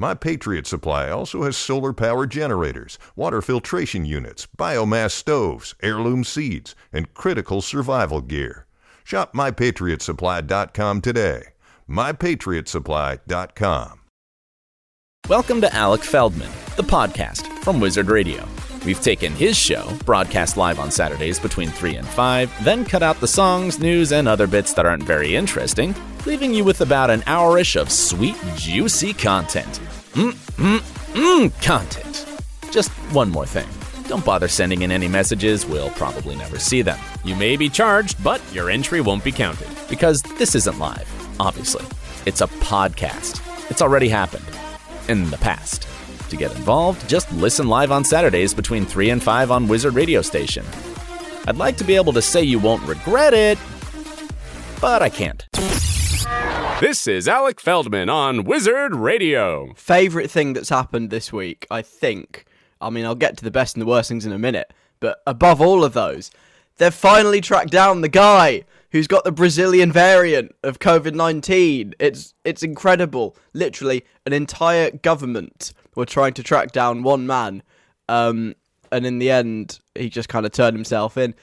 [0.00, 6.76] My Patriot Supply also has solar power generators, water filtration units, biomass stoves, heirloom seeds,
[6.92, 8.66] and critical survival gear.
[9.02, 11.42] Shop mypatriotsupply.com today.
[11.88, 14.00] mypatriotsupply.com.
[15.28, 18.46] Welcome to Alec Feldman, the podcast from Wizard Radio.
[18.88, 23.20] We've taken his show, broadcast live on Saturdays between 3 and 5, then cut out
[23.20, 25.94] the songs, news, and other bits that aren't very interesting,
[26.24, 29.82] leaving you with about an hourish of sweet, juicy content.
[30.14, 30.78] Mmm, mmm,
[31.12, 32.24] mmm, content.
[32.72, 33.68] Just one more thing.
[34.08, 36.98] Don't bother sending in any messages, we'll probably never see them.
[37.24, 39.68] You may be charged, but your entry won't be counted.
[39.90, 41.84] Because this isn't live, obviously.
[42.24, 43.42] It's a podcast.
[43.70, 44.46] It's already happened.
[45.10, 45.86] In the past.
[46.30, 50.20] To get involved, just listen live on Saturdays between 3 and 5 on Wizard Radio
[50.20, 50.62] Station.
[51.46, 53.58] I'd like to be able to say you won't regret it,
[54.78, 55.46] but I can't.
[56.80, 59.72] This is Alec Feldman on Wizard Radio.
[59.74, 62.44] Favorite thing that's happened this week, I think.
[62.78, 65.22] I mean, I'll get to the best and the worst things in a minute, but
[65.26, 66.30] above all of those,
[66.76, 71.94] they've finally tracked down the guy who's got the Brazilian variant of COVID nineteen.
[71.98, 73.34] It's it's incredible.
[73.54, 77.60] Literally, an entire government were trying to track down one man,
[78.08, 78.54] um,
[78.92, 81.34] and in the end, he just kind of turned himself in,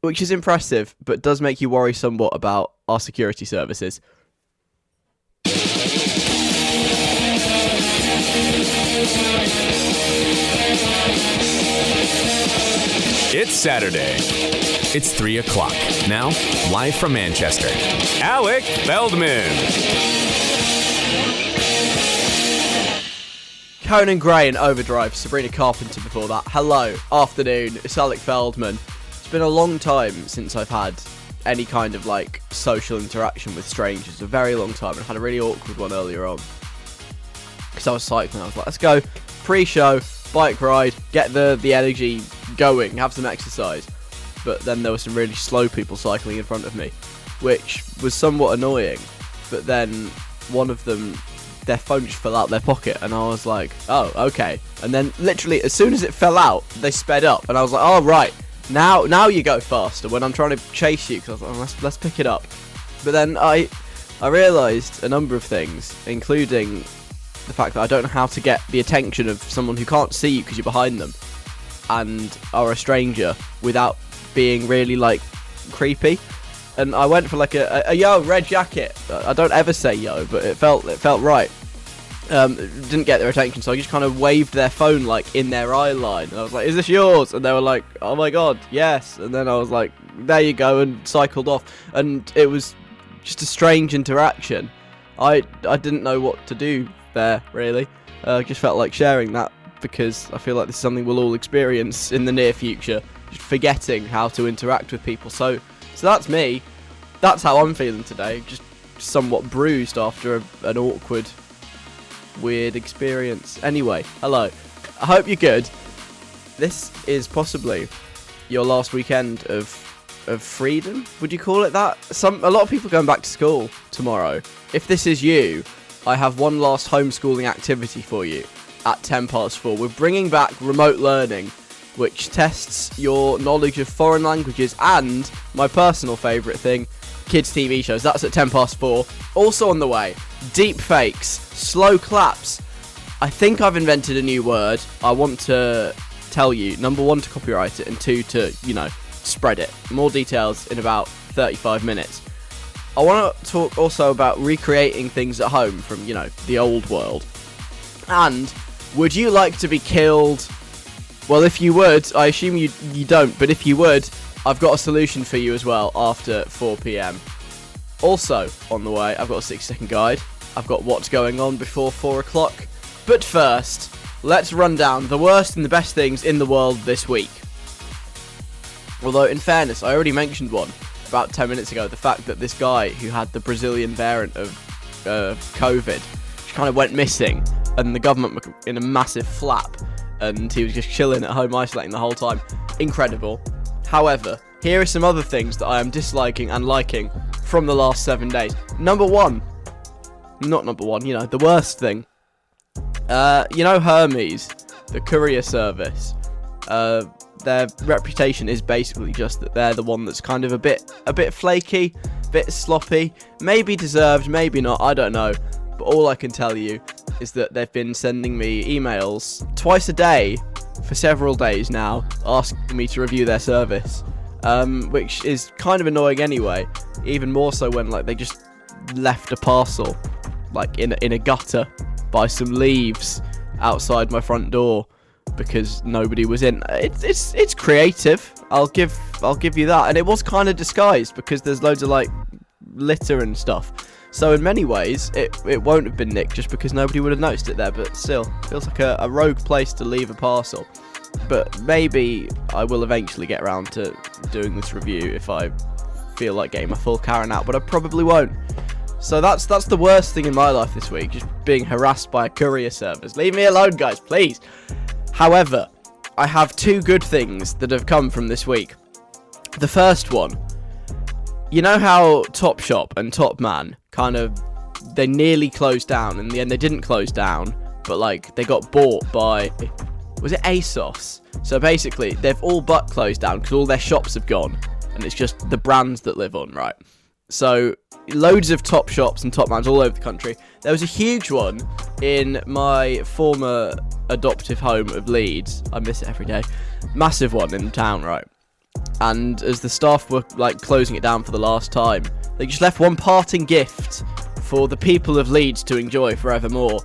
[0.00, 4.00] which is impressive, but does make you worry somewhat about our security services.
[13.38, 14.16] It's Saturday.
[14.96, 15.74] It's 3 o'clock.
[16.08, 16.28] Now,
[16.72, 17.68] live from Manchester.
[18.22, 20.45] Alec Feldman.
[23.86, 26.42] Conan Gray and Overdrive, Sabrina Carpenter before that.
[26.48, 28.76] Hello, afternoon, it's Alec Feldman.
[29.10, 31.00] It's been a long time since I've had
[31.44, 34.20] any kind of like social interaction with strangers.
[34.22, 34.96] A very long time.
[34.98, 36.38] I had a really awkward one earlier on.
[37.70, 39.00] Because I was cycling, I was like, let's go
[39.44, 40.00] pre show,
[40.32, 42.22] bike ride, get the, the energy
[42.56, 43.86] going, have some exercise.
[44.44, 46.90] But then there were some really slow people cycling in front of me,
[47.40, 48.98] which was somewhat annoying.
[49.48, 49.92] But then
[50.48, 51.16] one of them
[51.66, 55.12] their phone just fell out their pocket, and I was like, "Oh, okay." And then,
[55.18, 58.00] literally, as soon as it fell out, they sped up, and I was like, "Oh,
[58.02, 58.32] right,
[58.70, 61.82] now, now you go faster." When I'm trying to chase you, because like, oh, "Let's
[61.82, 62.44] let's pick it up."
[63.04, 63.68] But then I,
[64.22, 68.40] I realised a number of things, including the fact that I don't know how to
[68.40, 71.12] get the attention of someone who can't see you because you're behind them,
[71.90, 73.98] and are a stranger without
[74.34, 75.20] being really like
[75.72, 76.18] creepy
[76.76, 78.96] and I went for like a, a, a, yo red jacket.
[79.10, 81.50] I don't ever say yo, but it felt it felt right.
[82.28, 85.50] Um, didn't get their attention, so I just kind of waved their phone like in
[85.50, 88.16] their eye line, and I was like, "Is this yours?" And they were like, "Oh
[88.16, 91.64] my god, yes!" And then I was like, "There you go," and cycled off.
[91.94, 92.74] And it was
[93.22, 94.70] just a strange interaction.
[95.18, 97.86] I I didn't know what to do there really.
[98.26, 101.20] Uh, I just felt like sharing that because I feel like this is something we'll
[101.20, 103.00] all experience in the near future.
[103.30, 105.30] Just forgetting how to interact with people.
[105.30, 105.60] So
[105.96, 106.62] so that's me.
[107.20, 108.42] That's how I'm feeling today.
[108.46, 108.62] Just
[108.98, 111.28] somewhat bruised after a, an awkward,
[112.40, 113.62] weird experience.
[113.64, 114.50] Anyway, hello.
[115.00, 115.68] I hope you're good.
[116.58, 117.88] This is possibly
[118.48, 119.82] your last weekend of
[120.26, 121.04] of freedom.
[121.20, 122.02] Would you call it that?
[122.04, 124.42] Some a lot of people going back to school tomorrow.
[124.74, 125.64] If this is you,
[126.06, 128.44] I have one last homeschooling activity for you
[128.84, 129.76] at 10 past 4.
[129.76, 131.50] We're bringing back remote learning
[131.96, 136.86] which tests your knowledge of foreign languages and my personal favourite thing,
[137.26, 138.02] kids' TV shows.
[138.02, 139.04] That's at 10 past 4.
[139.34, 140.14] Also on the way,
[140.52, 142.60] deep fakes, slow claps.
[143.20, 144.80] I think I've invented a new word.
[145.02, 145.94] I want to
[146.30, 149.72] tell you number one, to copyright it, and two, to, you know, spread it.
[149.90, 152.22] More details in about 35 minutes.
[152.96, 156.88] I want to talk also about recreating things at home from, you know, the old
[156.88, 157.26] world.
[158.08, 158.52] And
[158.96, 160.48] would you like to be killed
[161.28, 164.08] well, if you would, I assume you you don't, but if you would,
[164.44, 167.18] I've got a solution for you as well after 4 p.m.
[168.02, 170.20] Also on the way, I've got a six second guide.
[170.56, 172.66] I've got what's going on before four o'clock.
[173.06, 177.08] But first, let's run down the worst and the best things in the world this
[177.08, 177.30] week.
[179.02, 180.70] Although, in fairness, I already mentioned one
[181.08, 185.06] about 10 minutes ago the fact that this guy who had the Brazilian variant of
[185.06, 186.02] uh, COVID
[186.54, 187.44] kind of went missing,
[187.76, 189.76] and the government were in a massive flap,
[190.20, 192.40] and he was just chilling at home, isolating the whole time.
[192.80, 193.40] Incredible.
[193.86, 197.10] However, here are some other things that I am disliking and liking
[197.44, 198.54] from the last seven days.
[198.78, 199.42] Number one,
[200.40, 202.04] not number one, you know, the worst thing.
[203.08, 204.48] Uh, you know, Hermes,
[204.88, 206.14] the courier service.
[206.68, 207.04] Uh,
[207.44, 211.12] their reputation is basically just that they're the one that's kind of a bit, a
[211.12, 211.94] bit flaky,
[212.26, 214.80] a bit sloppy, maybe deserved, maybe not.
[214.80, 215.32] I don't know.
[215.78, 216.80] But all I can tell you
[217.20, 220.36] is that they've been sending me emails twice a day
[220.86, 224.04] for several days now, asking me to review their service.
[224.42, 226.66] Um, which is kind of annoying anyway.
[227.04, 228.44] Even more so when like they just
[228.94, 229.96] left a parcel,
[230.52, 231.66] like in a, in a gutter,
[232.12, 233.22] by some leaves
[233.58, 234.86] outside my front door
[235.36, 236.62] because nobody was in.
[236.68, 238.32] It's it's it's creative.
[238.50, 239.88] I'll give I'll give you that.
[239.88, 242.08] And it was kind of disguised because there's loads of like
[242.74, 243.72] litter and stuff.
[244.16, 247.20] So in many ways, it, it won't have been nicked just because nobody would have
[247.20, 247.70] noticed it there.
[247.70, 250.66] But still, feels like a, a rogue place to leave a parcel.
[251.28, 253.94] But maybe I will eventually get around to
[254.32, 255.50] doing this review if I
[256.16, 257.44] feel like getting my full Karen out.
[257.44, 258.32] But I probably won't.
[259.00, 262.24] So that's that's the worst thing in my life this week, just being harassed by
[262.24, 263.18] a courier service.
[263.18, 264.40] Leave me alone, guys, please.
[265.12, 265.68] However,
[266.16, 268.76] I have two good things that have come from this week.
[269.58, 270.38] The first one,
[271.50, 274.42] you know how Topshop and Topman kind of
[274.94, 276.18] they nearly closed down.
[276.18, 277.54] In the end, they didn't close down,
[277.84, 279.50] but like they got bought by
[280.22, 281.20] was it ASOS?
[281.46, 284.58] So basically, they've all but closed down because all their shops have gone,
[284.94, 286.74] and it's just the brands that live on, right?
[287.28, 287.74] So
[288.14, 290.36] loads of top shops and top mans all over the country.
[290.62, 291.60] There was a huge one
[292.02, 293.74] in my former
[294.08, 295.62] adoptive home of Leeds.
[295.72, 296.42] I miss it every day.
[296.94, 298.26] Massive one in the town, right?
[299.00, 302.04] And as the staff were like closing it down for the last time,
[302.38, 304.04] they just left one parting gift
[304.42, 306.80] for the people of Leeds to enjoy forevermore.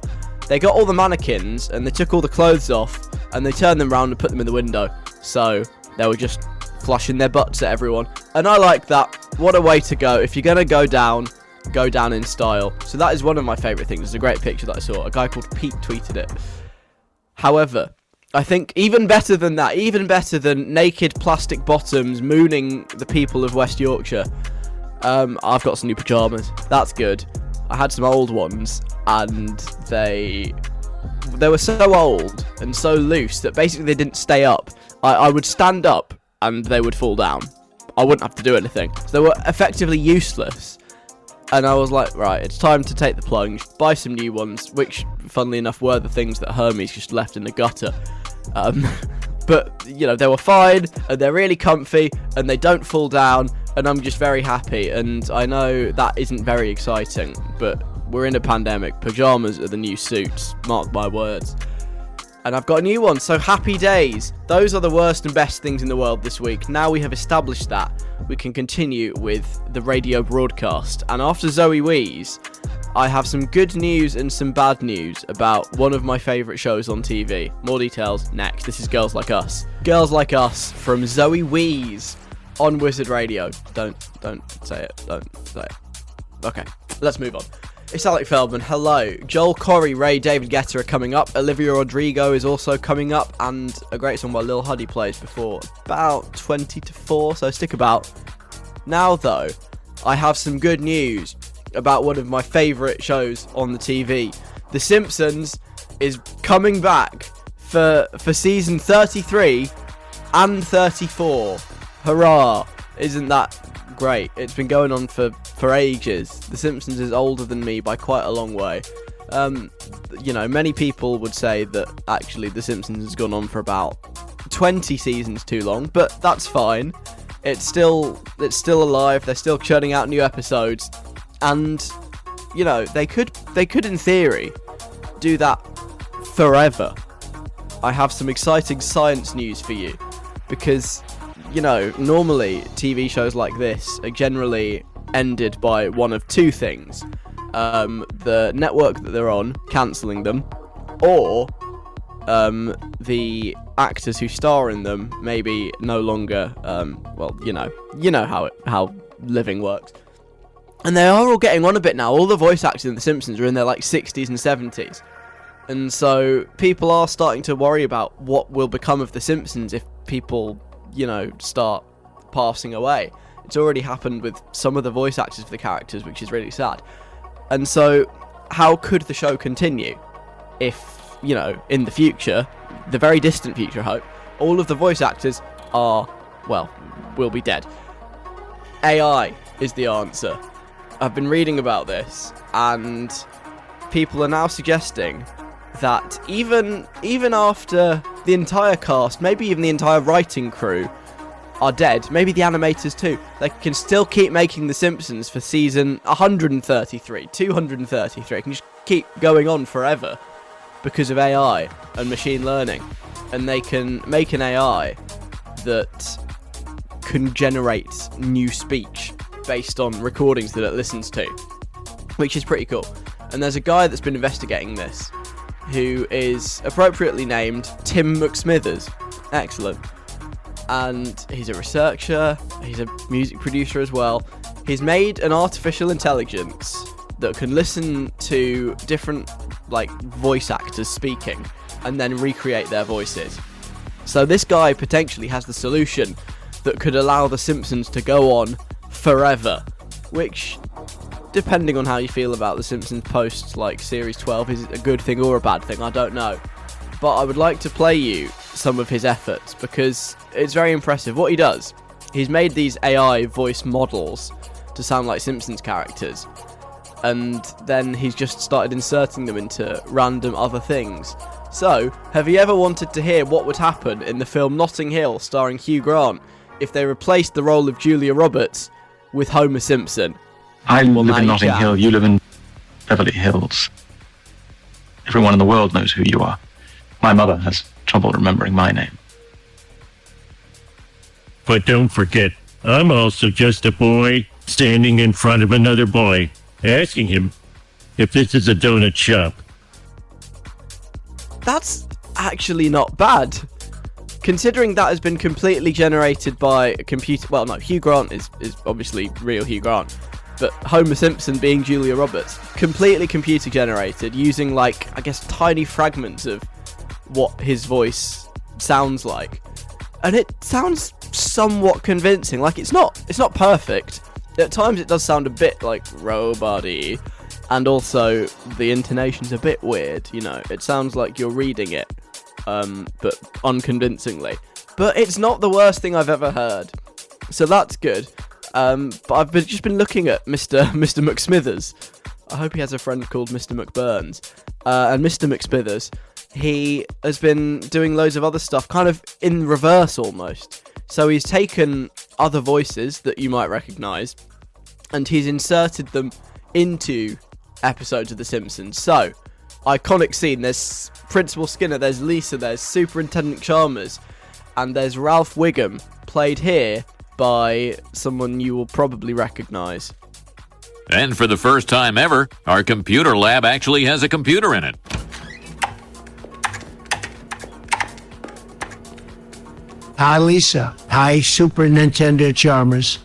[0.48, 3.00] They got all the mannequins and they took all the clothes off
[3.34, 4.90] and they turned them around and put them in the window.
[5.22, 5.64] So
[5.98, 6.48] they were just
[6.82, 8.08] flushing their butts at everyone.
[8.36, 9.28] And I like that.
[9.38, 10.20] What a way to go.
[10.20, 11.28] If you're going to go down,
[11.72, 12.74] go down in style.
[12.86, 14.02] So that is one of my favourite things.
[14.02, 15.06] It's a great picture that I saw.
[15.06, 16.32] A guy called Pete tweeted it.
[17.36, 17.94] However,
[18.34, 23.44] I think even better than that, even better than naked plastic bottoms mooning the people
[23.44, 24.24] of West Yorkshire,
[25.02, 26.50] um, I've got some new pajamas.
[26.70, 27.26] That's good.
[27.70, 30.54] I had some old ones, and they
[31.34, 34.70] they were so old and so loose that basically they didn't stay up.
[35.04, 37.42] I, I would stand up and they would fall down.
[37.98, 38.96] I wouldn't have to do anything.
[39.08, 40.78] So they were effectively useless.
[41.52, 44.72] And I was like, right, it's time to take the plunge, buy some new ones,
[44.72, 47.94] which, funnily enough, were the things that Hermes just left in the gutter.
[48.56, 48.88] Um,
[49.48, 53.50] but, you know, they were fine, and they're really comfy, and they don't fall down,
[53.76, 54.90] and I'm just very happy.
[54.92, 59.02] And I know that isn't very exciting, but we're in a pandemic.
[59.02, 61.58] Pajamas are the new suits, mark my words.
[62.44, 64.34] And I've got a new one, so happy days.
[64.48, 66.70] Those are the worst and best things in the world this week.
[66.70, 71.04] Now we have established that, we can continue with the radio broadcast.
[71.10, 72.40] And after Zoe Wees,
[72.96, 76.90] I have some good news and some bad news about one of my favourite shows
[76.90, 77.52] on TV.
[77.64, 78.66] More details next.
[78.66, 79.66] This is Girls Like Us.
[79.84, 82.18] Girls Like Us from Zoe Wees
[82.60, 83.50] on Wizard Radio.
[83.74, 85.04] Don't don't say it.
[85.08, 86.46] Don't say it.
[86.46, 86.66] Okay,
[87.02, 87.44] let's move on.
[87.94, 88.62] It's Alec Feldman.
[88.62, 89.14] Hello.
[89.26, 91.36] Joel Corry, Raye, David Guetta are coming up.
[91.36, 95.60] Olivia Rodrigo is also coming up, and a great song by Lil Huddy plays before
[95.84, 98.10] about 20 to 4, so stick about.
[98.86, 99.50] Now, though,
[100.06, 101.36] I have some good news
[101.76, 104.34] about one of my favourite shows on the TV.
[104.72, 105.60] The Simpsons
[106.00, 107.24] is coming back
[107.58, 109.70] for for season 33
[110.34, 111.58] and 34.
[112.06, 112.66] Hurrah!
[112.98, 113.71] Isn't that
[114.02, 114.32] great?
[114.36, 116.40] It's been going on for for ages.
[116.50, 118.82] The Simpsons is older than me by quite a long way.
[119.30, 119.70] Um,
[120.24, 123.92] you know, many people would say that actually The Simpsons has gone on for about
[124.50, 126.94] 20 seasons too long, but that's fine.
[127.44, 129.24] It's still it's still alive.
[129.24, 130.90] They're still churning out new episodes,
[131.44, 131.88] and
[132.56, 134.52] you know they could they could in theory
[135.20, 135.58] do that
[136.34, 136.96] forever.
[137.84, 139.96] I have some exciting science news for you
[140.50, 141.04] because
[141.52, 147.04] you know normally TV shows like this are generally ended by one of two things:
[147.54, 150.44] um, the network that they're on cancelling them,
[151.02, 151.48] or
[152.28, 158.12] um, the actors who star in them maybe no longer um, well you know you
[158.12, 158.94] know how it, how
[159.24, 159.94] living works
[160.84, 162.12] and they are all getting on a bit now.
[162.12, 165.02] All the voice actors in The Simpsons are in their like 60s and 70s.
[165.68, 169.86] And so people are starting to worry about what will become of The Simpsons if
[170.08, 170.60] people,
[170.94, 171.84] you know, start
[172.32, 173.12] passing away.
[173.46, 176.52] It's already happened with some of the voice actors for the characters, which is really
[176.52, 176.82] sad.
[177.50, 178.06] And so,
[178.52, 180.00] how could the show continue
[180.60, 182.48] if, you know, in the future,
[182.92, 184.04] the very distant future, I hope,
[184.40, 185.42] all of the voice actors
[185.74, 186.08] are,
[186.48, 186.70] well,
[187.18, 187.66] will be dead?
[188.84, 190.38] AI is the answer.
[191.00, 193.12] I've been reading about this, and
[193.92, 195.26] people are now suggesting
[195.80, 200.90] that even even after the entire cast, maybe even the entire writing crew,
[201.62, 206.02] are dead, maybe the animators too, they can still keep making The Simpsons for season
[206.04, 208.38] 133, 233.
[208.38, 210.18] It can just keep going on forever
[210.82, 212.84] because of AI and machine learning,
[213.32, 214.96] and they can make an AI
[215.64, 216.18] that
[217.04, 219.14] can generate new speech
[219.46, 221.26] based on recordings that it listens to,
[222.16, 222.86] which is pretty cool.
[223.32, 225.12] And there's a guy that's been investigating this
[225.72, 228.92] who is appropriately named Tim McSmithers.
[229.32, 229.80] Excellent.
[230.70, 234.26] And he's a researcher, he's a music producer as well.
[234.68, 236.86] He's made an artificial intelligence
[237.20, 239.30] that can listen to different
[239.70, 241.46] like voice actors speaking
[241.84, 243.40] and then recreate their voices.
[244.06, 246.16] So this guy potentially has the solution
[246.64, 248.58] that could allow the Simpsons to go on
[248.90, 249.64] forever,
[250.12, 250.58] which
[251.32, 255.02] depending on how you feel about the Simpsons post like series 12 is a good
[255.02, 256.40] thing or a bad thing, I don't know.
[257.00, 261.18] But I would like to play you some of his efforts because it's very impressive
[261.18, 261.74] what he does.
[262.14, 264.32] He's made these AI voice models
[264.76, 266.28] to sound like Simpsons characters.
[267.04, 271.16] And then he's just started inserting them into random other things.
[271.52, 275.18] So, have you ever wanted to hear what would happen in the film Notting Hill
[275.18, 276.22] starring Hugh Grant
[276.60, 278.70] if they replaced the role of Julia Roberts
[279.14, 280.16] with Homer Simpson?
[280.68, 281.60] I Well, live now in Notting can.
[281.60, 281.78] Hill.
[281.78, 282.22] You live in
[282.88, 283.70] Beverly Hills.
[285.08, 286.38] Everyone in the world knows who you are.
[287.02, 288.98] My mother has trouble remembering my name.
[291.46, 292.32] But don't forget,
[292.64, 296.32] I'm also just a boy standing in front of another boy,
[296.64, 297.32] asking him
[297.98, 299.34] if this is a donut shop.
[301.44, 303.38] That's actually not bad.
[304.22, 307.28] Considering that has been completely generated by a computer.
[307.32, 309.98] Well, no, Hugh Grant is, is obviously real Hugh Grant.
[310.42, 316.26] But Homer Simpson being Julia Roberts, completely computer generated using, like, I guess, tiny fragments
[316.26, 316.42] of
[317.10, 319.40] what his voice sounds like.
[320.04, 322.42] And it sounds somewhat convincing.
[322.42, 324.02] Like, it's not, it's not perfect.
[324.40, 326.66] At times it does sound a bit like robot
[327.52, 328.26] and also
[328.58, 330.42] the intonation's a bit weird, you know.
[330.50, 331.94] It sounds like you're reading it,
[332.48, 334.38] um, but unconvincingly.
[334.76, 336.72] But it's not the worst thing I've ever heard,
[337.30, 338.08] so that's good.
[338.54, 340.66] Um, but I've been, just been looking at Mr.
[340.72, 341.04] Mr.
[341.04, 341.74] McSmithers.
[342.32, 343.62] I hope he has a friend called Mr.
[343.62, 344.22] McBurns.
[344.66, 345.30] Uh, and Mr.
[345.30, 345.94] McSmithers,
[346.34, 350.70] he has been doing loads of other stuff, kind of in reverse almost.
[350.90, 351.90] So he's taken
[352.20, 354.16] other voices that you might recognise,
[354.94, 356.12] and he's inserted them
[356.54, 357.18] into
[357.64, 358.80] episodes of The Simpsons.
[358.80, 359.12] So,
[359.66, 364.00] iconic scene there's Principal Skinner, there's Lisa, there's Superintendent Chalmers,
[364.58, 366.84] and there's Ralph Wiggum, played here
[367.18, 369.94] by someone you will probably recognise.
[370.90, 374.76] And for the first time ever, our computer lab actually has a computer in it.
[379.98, 380.76] Hi, Lisa.
[380.90, 383.00] Hi, Super Nintendo Chalmers.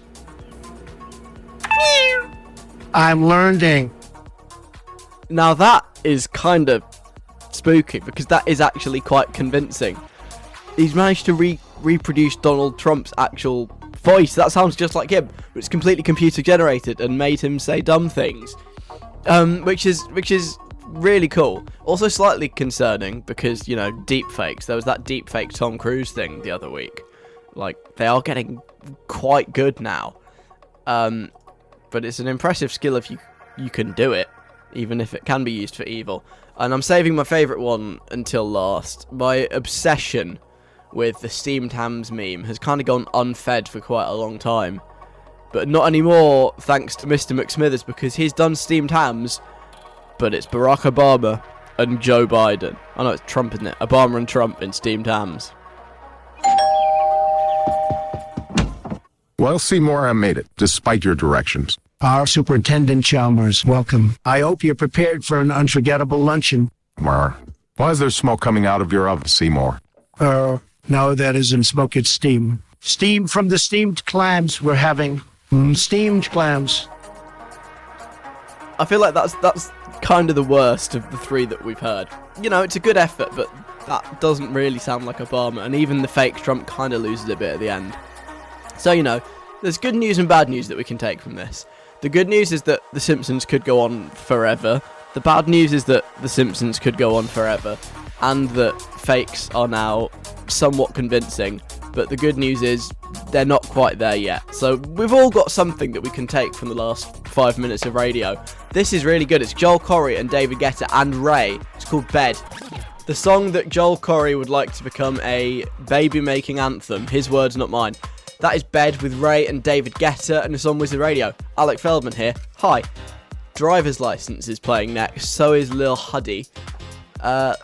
[2.95, 3.91] I'm learning.
[5.29, 6.83] Now that is kind of
[7.51, 10.01] spooky because that is actually quite convincing.
[10.77, 13.67] He's managed to re- reproduce Donald Trump's actual
[14.07, 14.37] voice.
[14.37, 18.09] That sounds just like him, but it's completely computer generated and made him say dumb
[18.09, 18.55] things.
[19.27, 21.67] Um, which is which is really cool.
[21.85, 24.67] Also slightly concerning because you know deep fakes.
[24.67, 27.03] There was that deep fake Tom Cruise thing the other week.
[27.57, 28.61] Like they are getting
[29.09, 30.17] quite good now.
[30.87, 31.33] Um,
[31.91, 33.19] but it's an impressive skill if you
[33.59, 34.29] you can do it,
[34.73, 36.25] even if it can be used for evil.
[36.59, 39.11] And I'm saving my favourite one until last.
[39.13, 40.39] My obsession
[40.93, 44.81] with the steamed hams meme has kind of gone unfed for quite a long time.
[45.53, 47.39] But not anymore, thanks to Mr.
[47.39, 49.41] McSmithers, because he's done steamed hams,
[50.19, 51.43] but it's Barack Obama
[51.79, 52.77] and Joe Biden.
[52.97, 53.77] I know it's Trump, isn't it?
[53.81, 55.53] Obama and Trump in steamed hams.
[59.39, 61.79] Well, Seymour, I made it, despite your directions.
[62.01, 64.17] Our Superintendent Chalmers, welcome.
[64.25, 66.71] I hope you're prepared for an unforgettable luncheon.
[66.99, 67.37] Mar,
[67.77, 69.81] why is there smoke coming out of your oven, Seymour?
[70.19, 72.63] Uh, no, that isn't smoke, it's steam.
[72.81, 75.23] Steam from the steamed clams we're having.
[75.51, 76.89] Mm, steamed clams.
[78.79, 79.71] I feel like that's that's
[80.03, 82.09] kind of the worst of the three that we've heard.
[82.41, 83.51] You know, it's a good effort, but
[83.87, 87.37] that doesn't really sound like Obama, and even the fake Trump kind of loses a
[87.37, 87.97] bit at the end.
[88.77, 89.21] So, you know,
[89.63, 91.67] there's good news and bad news that we can take from this.
[92.03, 94.83] The good news is that The Simpsons could go on forever.
[95.15, 97.79] The bad news is that The Simpsons could go on forever,
[98.23, 100.11] and that fakes are now
[100.49, 101.61] somewhat convincing.
[101.93, 102.91] But the good news is
[103.31, 104.55] they're not quite there yet.
[104.55, 107.95] So we've all got something that we can take from the last five minutes of
[107.95, 108.43] radio.
[108.73, 109.41] This is really good.
[109.41, 111.59] It's Joel Corry and David Guetta and Raye.
[111.75, 112.39] It's called Bed.
[113.07, 117.07] The song that Joel Corry would like to become a baby making anthem.
[117.07, 117.95] His words, not mine.
[118.41, 121.33] That is Bed with Raye and David Guetta, and it's on Wizard Radio.
[121.57, 122.35] Alec Feldman here.
[122.57, 122.83] Hi.
[123.55, 126.45] Driver's License is playing next, so is Lil Huddy.
[127.21, 127.55] Uh,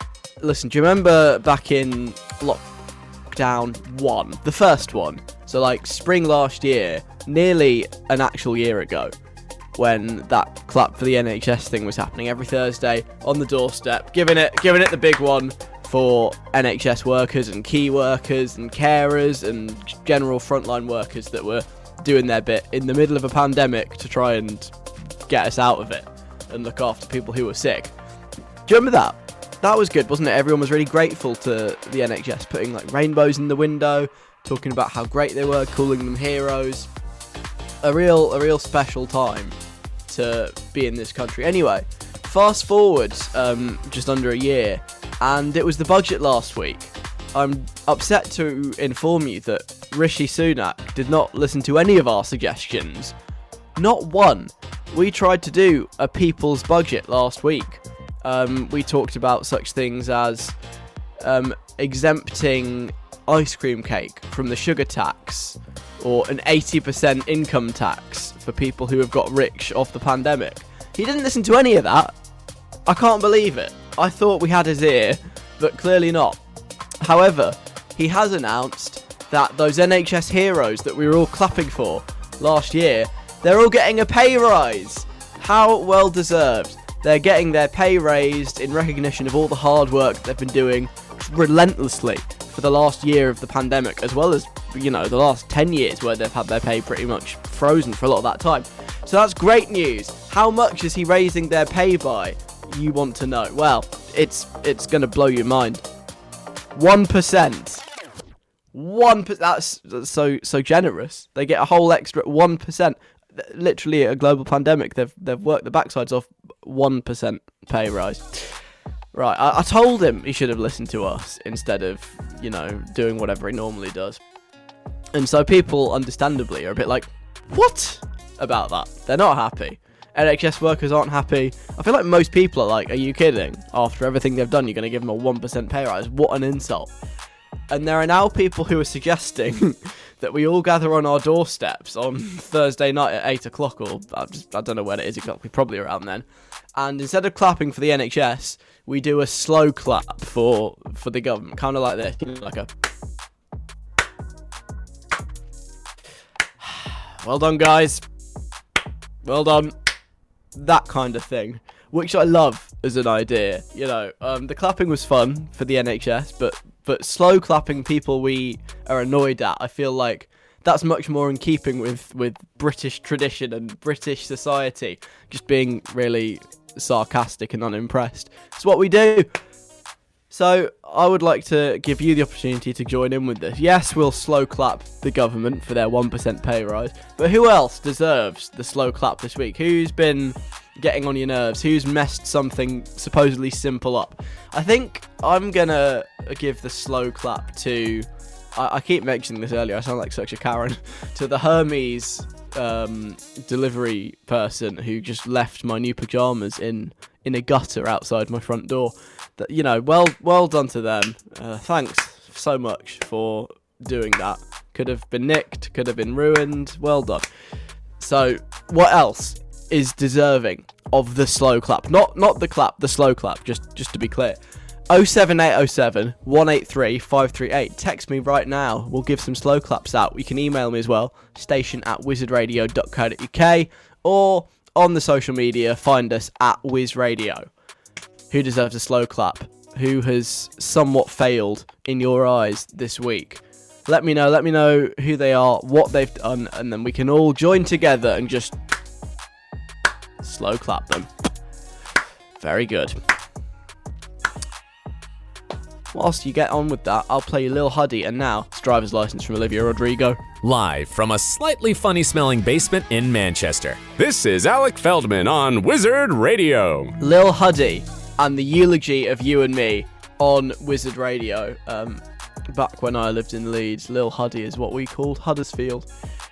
[0.43, 2.09] listen, do you remember back in
[2.41, 5.19] lockdown one, the first one?
[5.45, 9.09] So, like spring last year, nearly an actual year ago,
[9.77, 14.37] when that clap for the NHS thing was happening every Thursday on the doorstep, giving
[14.37, 15.51] it, giving it the big one
[15.89, 21.61] for NHS workers and key workers and carers and general frontline workers that were
[22.03, 24.71] doing their bit in the middle of a pandemic to try and
[25.29, 26.05] get us out of it
[26.49, 27.85] and look after people who were sick.
[28.35, 29.22] Do you remember that?
[29.63, 30.33] That was good, wasn't it?
[30.33, 34.09] Everyone was really grateful to the NHS, putting like rainbows in the window,
[34.43, 36.89] talking about how great they were, calling them heroes.
[37.83, 39.49] A real, a real special time
[40.09, 41.45] to be in this country.
[41.45, 41.85] Anyway,
[42.23, 44.81] fast forward um, just under a year,
[45.21, 46.79] and it was the budget last week.
[47.33, 52.25] I'm upset to inform you that Rishi Sunak did not listen to any of our
[52.25, 53.13] suggestions.
[53.79, 54.49] Not one.
[54.93, 57.79] We tried to do a people's budget last week.
[58.23, 60.51] Um, we talked about such things as
[61.23, 62.91] um, exempting
[63.27, 65.57] ice cream cake from the sugar tax
[66.03, 70.57] or an 80% income tax for people who have got rich off the pandemic.
[70.95, 72.13] He didn't listen to any of that.
[72.85, 73.73] I can't believe it.
[73.97, 75.17] I thought we had his ear,
[75.59, 76.37] but clearly not.
[77.01, 77.53] However,
[77.97, 82.03] he has announced that those NHS heroes that we were all clapping for
[82.39, 83.05] last year,
[83.41, 85.05] they're all getting a pay rise.
[85.39, 86.77] How well deserved.
[87.03, 90.87] They're getting their pay raised in recognition of all the hard work they've been doing
[91.33, 92.15] relentlessly
[92.53, 95.73] for the last year of the pandemic, as well as, you know, the last 10
[95.73, 98.63] years where they've had their pay pretty much frozen for a lot of that time.
[99.05, 100.09] So that's great news.
[100.29, 102.35] How much is he raising their pay by?
[102.77, 103.49] You want to know.
[103.53, 103.83] Well,
[104.15, 105.81] it's it's going to blow your mind.
[106.79, 107.79] 1%.
[108.75, 111.27] 1% that's, that's so so generous.
[111.35, 112.95] They get a whole extra 1%
[113.53, 116.27] literally a global pandemic, they've they've worked the backsides off
[116.63, 118.51] one percent pay rise.
[119.13, 122.03] Right, I, I, told him he should have listened to us instead of
[122.41, 124.19] you know doing whatever he normally does.
[125.13, 127.05] And so people, understandably, are a bit like,
[127.49, 127.99] "What
[128.39, 129.79] about that?" They're not happy.
[130.17, 131.53] NHS workers aren't happy.
[131.77, 134.73] I feel like most people are like, "Are you kidding?" After everything they've done, you're
[134.73, 136.09] going to give them a one percent pay rise?
[136.09, 136.91] What an insult!
[137.69, 139.75] And there are now people who are suggesting
[140.23, 144.25] that we all gather on our doorsteps on Thursday night at 8 o'clock, or I,
[144.25, 146.23] just, I don't know when it is exactly, probably around then.
[146.77, 148.55] And instead of clapping for the NHS,
[148.85, 152.41] we do a slow clap for for the government, kind of like this, you know,
[152.41, 152.67] like a.
[157.27, 157.99] Well done, guys.
[159.25, 159.73] Well done.
[160.55, 161.59] That kind of thing,
[161.91, 163.61] which I love as an idea.
[163.75, 168.21] You know, um, the clapping was fun for the NHS, but but slow clapping people
[168.21, 170.29] we are annoyed at, I feel like
[170.63, 174.99] that's much more in keeping with with British tradition and British society.
[175.29, 176.39] Just being really
[176.77, 178.29] sarcastic and unimpressed.
[178.55, 179.23] It's what we do.
[180.33, 183.59] So I would like to give you the opportunity to join in with this.
[183.59, 188.49] Yes, we'll slow clap the government for their 1% pay rise, but who else deserves
[188.49, 189.57] the slow clap this week?
[189.57, 190.33] Who's been
[190.81, 191.61] getting on your nerves?
[191.61, 194.23] Who's messed something supposedly simple up?
[194.53, 196.03] I think I'm gonna
[196.39, 198.01] give the slow clap to.
[198.57, 199.77] I, I keep mentioning this earlier.
[199.77, 200.75] I sound like such a Karen.
[201.13, 203.15] to the Hermes um,
[203.45, 206.91] delivery person who just left my new pajamas in
[207.23, 208.91] in a gutter outside my front door.
[209.49, 211.15] You know, well well done to them.
[211.39, 213.47] Uh, thanks so much for
[213.83, 214.39] doing that.
[214.73, 216.77] Could have been nicked, could have been ruined.
[216.79, 217.21] Well done.
[217.99, 218.37] So,
[218.69, 219.35] what else
[219.71, 221.89] is deserving of the slow clap?
[221.89, 223.43] Not not the clap, the slow clap.
[223.43, 224.35] Just just to be clear.
[224.89, 227.77] 07807 183 538.
[227.77, 228.87] Text me right now.
[228.89, 230.13] We'll give some slow claps out.
[230.17, 233.67] You can email me as well, station at wizardradio.co.uk,
[234.03, 237.47] or on the social media, find us at wizradio.
[238.33, 239.39] Who deserves a slow clap?
[239.77, 243.39] Who has somewhat failed in your eyes this week?
[243.87, 244.29] Let me know.
[244.29, 247.63] Let me know who they are, what they've done, and then we can all join
[247.63, 248.55] together and just
[250.23, 251.05] Slow clap them.
[252.41, 252.93] Very good.
[255.93, 258.93] Whilst you get on with that, I'll play you Lil Huddy and now it's driver's
[258.93, 260.17] license from Olivia Rodrigo.
[260.43, 263.77] Live from a slightly funny smelling basement in Manchester.
[263.97, 266.91] This is Alec Feldman on Wizard Radio.
[266.99, 267.83] Lil Huddy
[268.19, 269.85] and the eulogy of you and me
[270.19, 271.55] on Wizard Radio.
[271.67, 272.01] Um,
[272.55, 275.91] back when I lived in Leeds, Lil Huddy is what we called Huddersfield.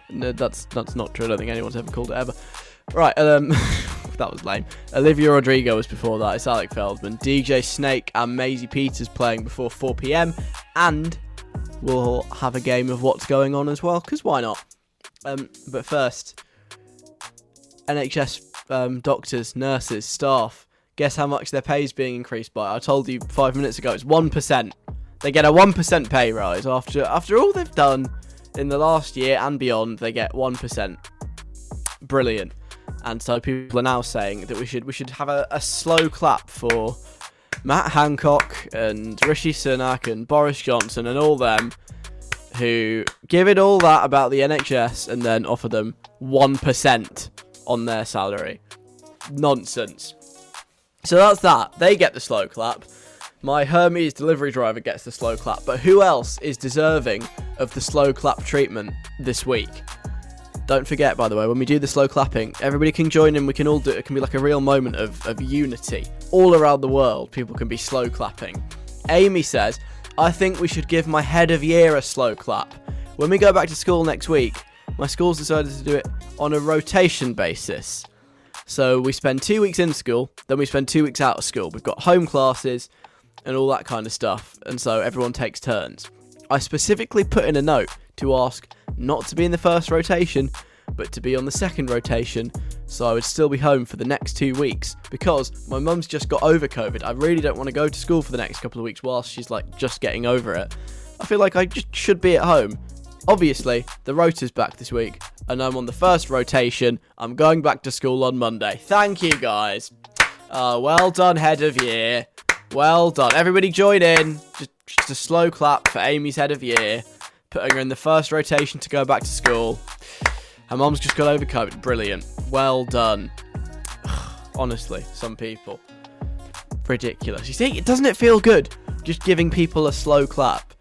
[0.10, 1.26] No, that's that's not true.
[1.26, 2.34] I don't think anyone's ever called it ever.
[2.94, 3.50] Right, um,
[4.18, 4.66] that was lame.
[4.94, 6.36] Olivia Rodrigo was before that.
[6.36, 10.34] It's Alec Feldman, DJ Snake, and Maisie Peters playing before 4 p.m.
[10.76, 11.18] And
[11.82, 14.64] we'll have a game of what's going on as well, because why not?
[15.24, 16.44] Um, but first,
[17.88, 20.68] NHS um, doctors, nurses, staff.
[20.96, 22.76] Guess how much their pay is being increased by?
[22.76, 23.92] I told you five minutes ago.
[23.92, 24.76] It's one percent.
[25.22, 28.08] They get a one percent pay rise after after all they've done
[28.58, 30.00] in the last year and beyond.
[30.00, 31.00] They get one percent.
[32.02, 32.54] Brilliant.
[33.04, 36.10] And so people are now saying that we should we should have a, a slow
[36.10, 36.96] clap for
[37.64, 41.72] Matt Hancock and Rishi Sunak and Boris Johnson and all them
[42.58, 47.30] who give it all that about the NHS and then offer them 1%
[47.66, 48.60] on their salary.
[49.32, 50.16] Nonsense.
[51.04, 51.78] So that's that.
[51.80, 52.86] They get the slow clap.
[53.42, 55.66] My Hermes delivery driver gets the slow clap.
[55.66, 59.70] But who else is deserving of the slow clap treatment this week?
[60.68, 63.48] Don't forget, by the way, when we do the slow clapping, everybody can join in.
[63.48, 63.98] We can all do it.
[63.98, 66.06] It can be like a real moment of, of unity.
[66.30, 68.64] All around the world, people can be slow clapping.
[69.10, 69.80] Amy says,
[70.18, 72.74] I think we should give my head of year a slow clap.
[73.18, 74.56] When we go back to school next week,
[75.00, 78.06] my school's decided to do it on a rotation basis.
[78.72, 81.70] So we spend two weeks in school, then we spend two weeks out of school.
[81.72, 82.88] We've got home classes
[83.44, 86.10] and all that kind of stuff, and so everyone takes turns.
[86.50, 90.50] I specifically put in a note to ask not to be in the first rotation,
[90.96, 92.50] but to be on the second rotation,
[92.86, 96.30] so I would still be home for the next two weeks because my mum's just
[96.30, 97.04] got over COVID.
[97.04, 99.30] I really don't want to go to school for the next couple of weeks whilst
[99.30, 100.74] she's like just getting over it.
[101.20, 102.80] I feel like I just should be at home.
[103.28, 106.98] Obviously, the rota's back this week, and I'm on the first rotation.
[107.18, 108.80] I'm going back to school on Monday.
[108.84, 109.92] Thank you, guys.
[110.50, 112.26] Uh, well done, head of year.
[112.72, 113.34] Well done.
[113.36, 114.40] Everybody join in.
[114.58, 117.04] Just, just a slow clap for Amy's head of year,
[117.50, 119.78] putting her in the first rotation to go back to school.
[120.68, 121.82] Her mom's just got over COVID.
[121.82, 122.26] Brilliant.
[122.50, 123.30] Well done.
[124.56, 125.82] Honestly, some people.
[126.88, 127.50] Ridiculous.
[127.50, 130.74] You see, doesn't it feel good just giving people a slow clap?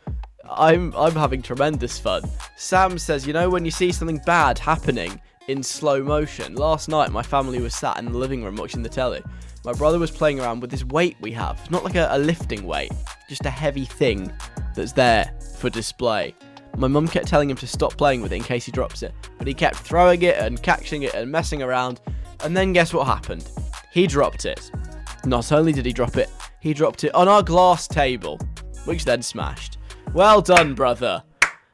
[0.51, 2.23] I'm I'm having tremendous fun.
[2.57, 6.55] Sam says, you know, when you see something bad happening in slow motion.
[6.55, 9.23] Last night, my family was sat in the living room watching the telly.
[9.65, 11.59] My brother was playing around with this weight we have.
[11.61, 12.93] It's not like a, a lifting weight,
[13.29, 14.33] just a heavy thing
[14.75, 16.35] that's there for display.
[16.77, 19.13] My mum kept telling him to stop playing with it in case he drops it,
[19.39, 22.01] but he kept throwing it and catching it and messing around.
[22.43, 23.51] And then guess what happened?
[23.93, 24.71] He dropped it.
[25.25, 28.39] Not only did he drop it, he dropped it on our glass table,
[28.85, 29.79] which then smashed.
[30.13, 31.23] Well done, brother.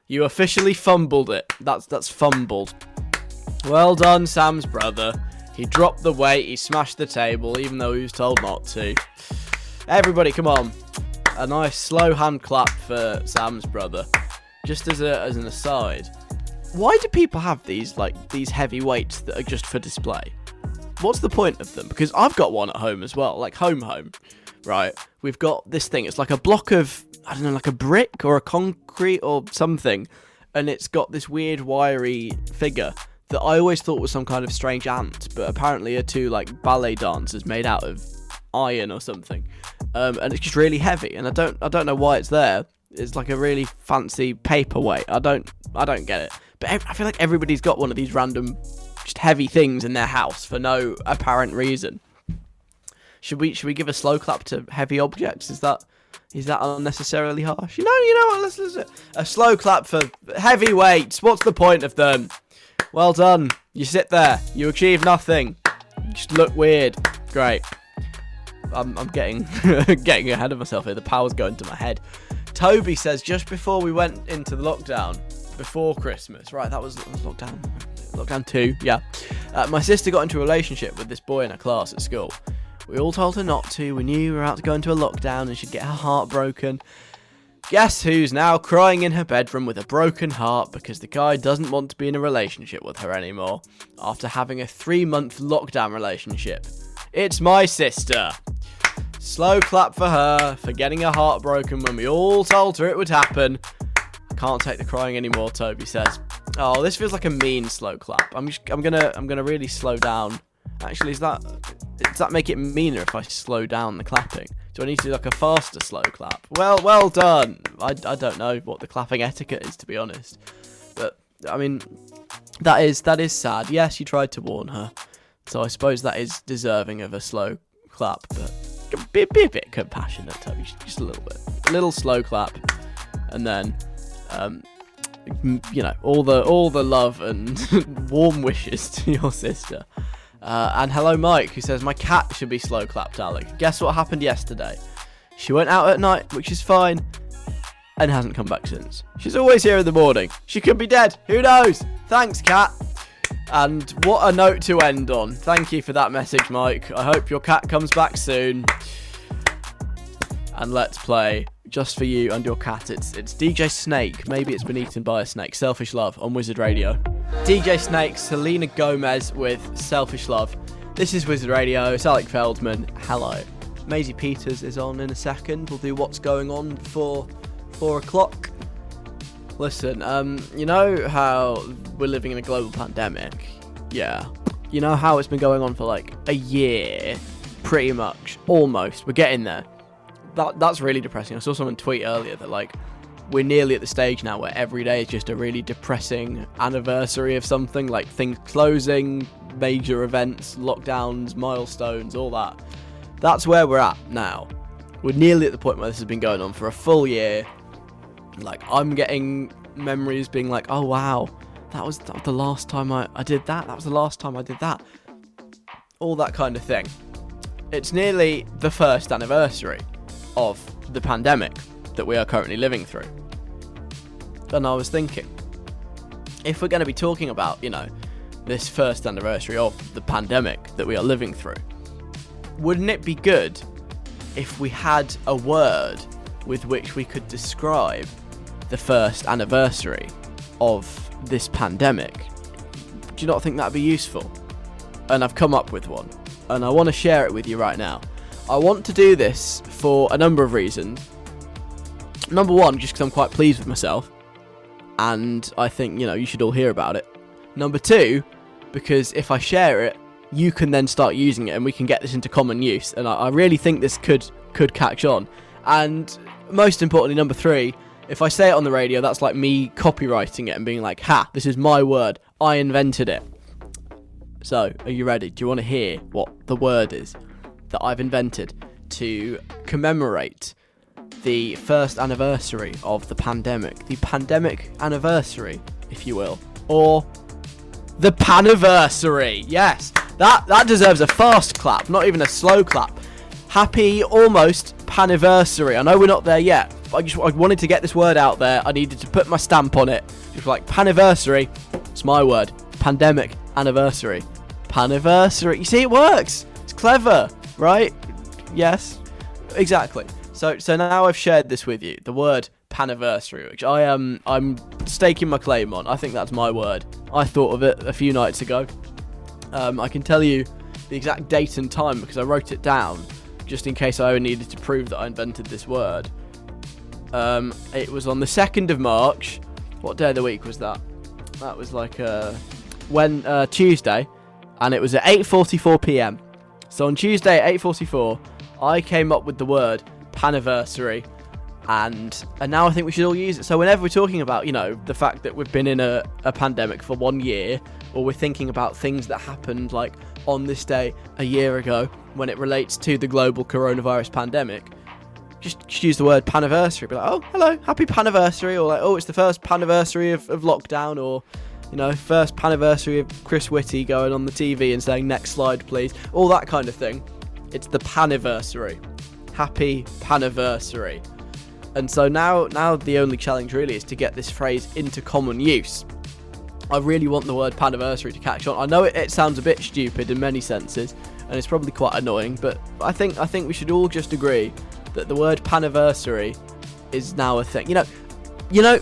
[0.09, 1.51] You officially fumbled it.
[1.61, 2.75] That's that's fumbled.
[3.65, 5.15] Well done, Sam's brother.
[5.55, 8.95] He dropped the weight, he smashed the table, even though he was told not to.
[9.89, 10.71] Everybody, come on.
[11.39, 14.05] A nice slow hand clap for Sam's brother.
[14.67, 16.07] Just as a as an aside.
[16.75, 20.35] Why do people have these like these heavy weights that are just for display?
[21.01, 21.89] What's the point of them?
[21.89, 24.13] Because I've got one at home as well, like home home.
[24.67, 24.93] Right?
[25.23, 26.05] We've got this thing.
[26.05, 29.45] It's like a block of I don't know, like a brick or a concrete or
[29.51, 30.07] something,
[30.55, 32.95] and it's got this weird wiry figure
[33.29, 36.63] that I always thought was some kind of strange ant, but apparently are two like
[36.63, 38.03] ballet dancers made out of
[38.55, 39.47] iron or something.
[39.95, 42.67] Um, and it's just really heavy, and I don't I don't know why it's there.
[42.93, 45.05] It's like a really fancy paperweight.
[45.09, 46.33] I don't I don't get it.
[46.59, 48.57] But I feel like everybody's got one of these random
[49.05, 52.01] just heavy things in their house for no apparent reason.
[53.21, 55.51] Should we should we give a slow clap to heavy objects?
[55.51, 55.85] Is that
[56.37, 57.79] is that unnecessarily harsh?
[57.79, 58.43] You know, you know what?
[58.43, 58.85] Let's listen.
[59.17, 60.03] A slow clap for
[60.37, 61.23] heavy weights.
[61.23, 62.29] What's the point of them?
[62.93, 63.51] Well done.
[63.73, 64.39] You sit there.
[64.55, 65.57] You achieve nothing.
[66.05, 66.95] You just look weird.
[67.33, 67.63] Great.
[68.75, 69.47] I'm, I'm getting
[70.05, 70.95] getting ahead of myself here.
[70.95, 72.01] The power's going to my head.
[72.53, 75.17] Toby says just before we went into the lockdown,
[75.57, 76.71] before Christmas, right?
[76.71, 77.59] That was, that was lockdown.
[78.13, 79.01] Lockdown two, yeah.
[79.55, 82.31] Uh, my sister got into a relationship with this boy in her class at school.
[82.89, 83.95] We all told her not to.
[83.95, 86.29] We knew we were about to go into a lockdown and she'd get her heart
[86.29, 86.81] broken.
[87.69, 91.73] Guess who's now crying in her bedroom with a broken heart because the guy doesn't
[91.73, 93.61] want to be in a relationship with her anymore
[93.99, 96.65] after having a three month lockdown relationship?
[97.13, 98.31] It's my sister.
[99.19, 102.97] Slow clap for her for getting her heart broken when we all told her it
[102.97, 103.59] would happen.
[104.37, 106.21] Can't take the crying anymore, Toby says.
[106.59, 108.33] Oh, this feels like a mean slow clap.
[108.37, 110.39] I'm just, I'm gonna I'm gonna really slow down
[110.83, 111.43] Actually, is that
[111.99, 114.47] does that make it meaner if I slow down the clapping?
[114.75, 116.47] Do I need to do like a faster slow clap?
[116.51, 117.61] Well, well done.
[117.81, 120.39] I, I don't know what the clapping etiquette is to be honest,
[120.95, 121.81] but I mean
[122.61, 123.71] that is that is sad.
[123.71, 124.91] Yes, you tried to warn her,
[125.47, 128.53] so I suppose that is deserving of a slow clap, but
[129.13, 132.53] be, be a bit compassionate, Toby, just a little bit, a little slow clap,
[133.31, 133.77] and then
[134.31, 134.63] um,
[135.43, 139.85] you know all the all the love and warm wishes to your sister.
[140.47, 143.19] Uh, and hello, Mike, who says my cat should be slow clapped.
[143.19, 144.79] Alec, guess what happened yesterday?
[145.37, 147.05] She went out at night, which is fine,
[147.99, 149.03] and hasn't come back since.
[149.19, 150.31] She's always here in the morning.
[150.47, 151.19] She could be dead.
[151.27, 151.83] Who knows?
[152.07, 152.71] Thanks, cat.
[153.51, 155.33] And what a note to end on.
[155.33, 156.93] Thank you for that message, Mike.
[156.93, 158.65] I hope your cat comes back soon.
[160.55, 162.91] And let's play just for you and your cat.
[162.91, 164.29] It's it's DJ Snake.
[164.29, 165.55] Maybe it's been eaten by a snake.
[165.55, 166.95] Selfish Love on Wizard Radio.
[167.45, 170.57] DJ Snake, Selena Gomez with Selfish Love.
[170.95, 171.93] This is Wizard Radio.
[171.93, 172.89] It's Alec Feldman.
[173.01, 173.41] Hello.
[173.87, 175.71] Maisie Peters is on in a second.
[175.71, 177.27] We'll do what's going on before
[177.73, 178.51] four o'clock.
[179.59, 181.65] Listen, um, you know how
[181.99, 183.47] we're living in a global pandemic?
[183.91, 184.27] Yeah.
[184.71, 187.17] You know how it's been going on for like a year,
[187.63, 189.07] pretty much, almost.
[189.07, 189.65] We're getting there.
[190.37, 191.37] That that's really depressing.
[191.37, 192.75] I saw someone tweet earlier that like
[193.31, 197.37] we're nearly at the stage now where every day is just a really depressing anniversary
[197.37, 199.27] of something, like things closing,
[199.59, 202.61] major events, lockdowns, milestones, all that.
[203.21, 204.47] That's where we're at now.
[205.03, 207.47] We're nearly at the point where this has been going on for a full year.
[208.39, 211.29] Like I'm getting memories being like, oh wow,
[211.71, 213.67] that was, that was the last time I, I did that.
[213.67, 214.83] That was the last time I did that.
[215.99, 216.87] All that kind of thing.
[217.73, 219.81] It's nearly the first anniversary
[220.37, 220.61] of
[220.93, 221.53] the pandemic
[221.95, 223.09] that we are currently living through.
[224.53, 225.29] And I was thinking,
[226.45, 227.87] if we're going to be talking about, you know,
[228.45, 231.57] this first anniversary of the pandemic that we are living through,
[232.59, 233.61] wouldn't it be good
[234.37, 235.97] if we had a word
[236.47, 238.07] with which we could describe
[238.71, 240.07] the first anniversary
[240.61, 242.15] of this pandemic?
[243.17, 244.31] Do you not think that'd be useful?
[245.09, 246.09] And I've come up with one,
[246.51, 248.01] and I want to share it with you right now.
[248.49, 251.01] I want to do this for a number of reasons.
[252.31, 254.11] Number one, just because I'm quite pleased with myself,
[255.01, 257.07] and I think, you know, you should all hear about it.
[257.57, 258.23] Number two,
[258.71, 259.97] because if I share it,
[260.33, 262.93] you can then start using it and we can get this into common use.
[262.93, 265.27] And I, I really think this could could catch on.
[265.65, 266.17] And
[266.51, 267.75] most importantly, number three,
[268.09, 271.01] if I say it on the radio, that's like me copywriting it and being like,
[271.01, 272.21] ha, this is my word.
[272.41, 273.23] I invented it.
[274.43, 275.31] So, are you ready?
[275.31, 277.15] Do you want to hear what the word is
[277.71, 278.55] that I've invented
[278.91, 280.55] to commemorate
[281.23, 283.87] the first anniversary of the pandemic?
[283.87, 286.39] The pandemic anniversary, if you will.
[286.69, 287.07] Or
[287.99, 289.45] the paniversary.
[289.47, 292.99] Yes, that that deserves a fast clap, not even a slow clap.
[293.49, 295.79] Happy almost paniversary.
[295.79, 298.17] I know we're not there yet, but I just I wanted to get this word
[298.17, 298.63] out there.
[298.67, 300.05] I needed to put my stamp on it.
[300.35, 301.49] Just like paniversary.
[301.91, 302.53] It's my word.
[302.79, 304.23] Pandemic anniversary.
[304.69, 305.59] Paniversary.
[305.59, 306.47] You see, it works.
[306.65, 307.93] It's clever, right?
[308.55, 308.99] Yes,
[309.55, 310.05] exactly.
[310.33, 311.97] So so now I've shared this with you.
[312.05, 315.87] The word paniversary, which I am I'm staking my claim on.
[315.87, 316.85] I think that's my word.
[317.13, 318.67] I thought of it a few nights ago.
[319.53, 320.45] Um, I can tell you
[320.89, 323.05] the exact date and time because I wrote it down
[323.47, 326.11] just in case I needed to prove that I invented this word.
[327.13, 329.41] Um, it was on the 2nd of March.
[329.81, 330.81] What day of the week was that?
[331.39, 332.33] That was like uh,
[332.89, 334.07] when uh, Tuesday,
[334.61, 336.19] and it was at 8:44 p.m.
[336.69, 338.19] So on Tuesday at 8:44,
[338.63, 341.05] I came up with the word paniversary,
[341.69, 343.45] and and now I think we should all use it.
[343.45, 346.33] So whenever we're talking about, you know, the fact that we've been in a, a
[346.33, 347.61] pandemic for one year,
[347.95, 349.95] or we're thinking about things that happened like
[350.27, 354.65] on this day a year ago when it relates to the global coronavirus pandemic,
[355.41, 356.89] just, just use the word paniversary.
[356.89, 360.43] Be like, oh, hello, happy paniversary, or like, oh, it's the first paniversary of, of
[360.43, 361.23] lockdown, or
[361.71, 365.67] you know, first paniversary of Chris Whitty going on the TV and saying next slide,
[365.67, 367.03] please, all that kind of thing.
[367.53, 368.79] It's the paniversary.
[369.33, 371.05] Happy paniversary.
[371.75, 375.41] And so now, now the only challenge really is to get this phrase into common
[375.41, 375.85] use.
[376.71, 378.59] I really want the word paniversary to catch on.
[378.59, 380.95] I know it, it sounds a bit stupid in many senses,
[381.29, 384.53] and it's probably quite annoying, but I think I think we should all just agree
[384.95, 386.37] that the word paniversary
[386.93, 387.69] is now a thing.
[387.69, 387.85] You know,
[388.51, 388.81] you know,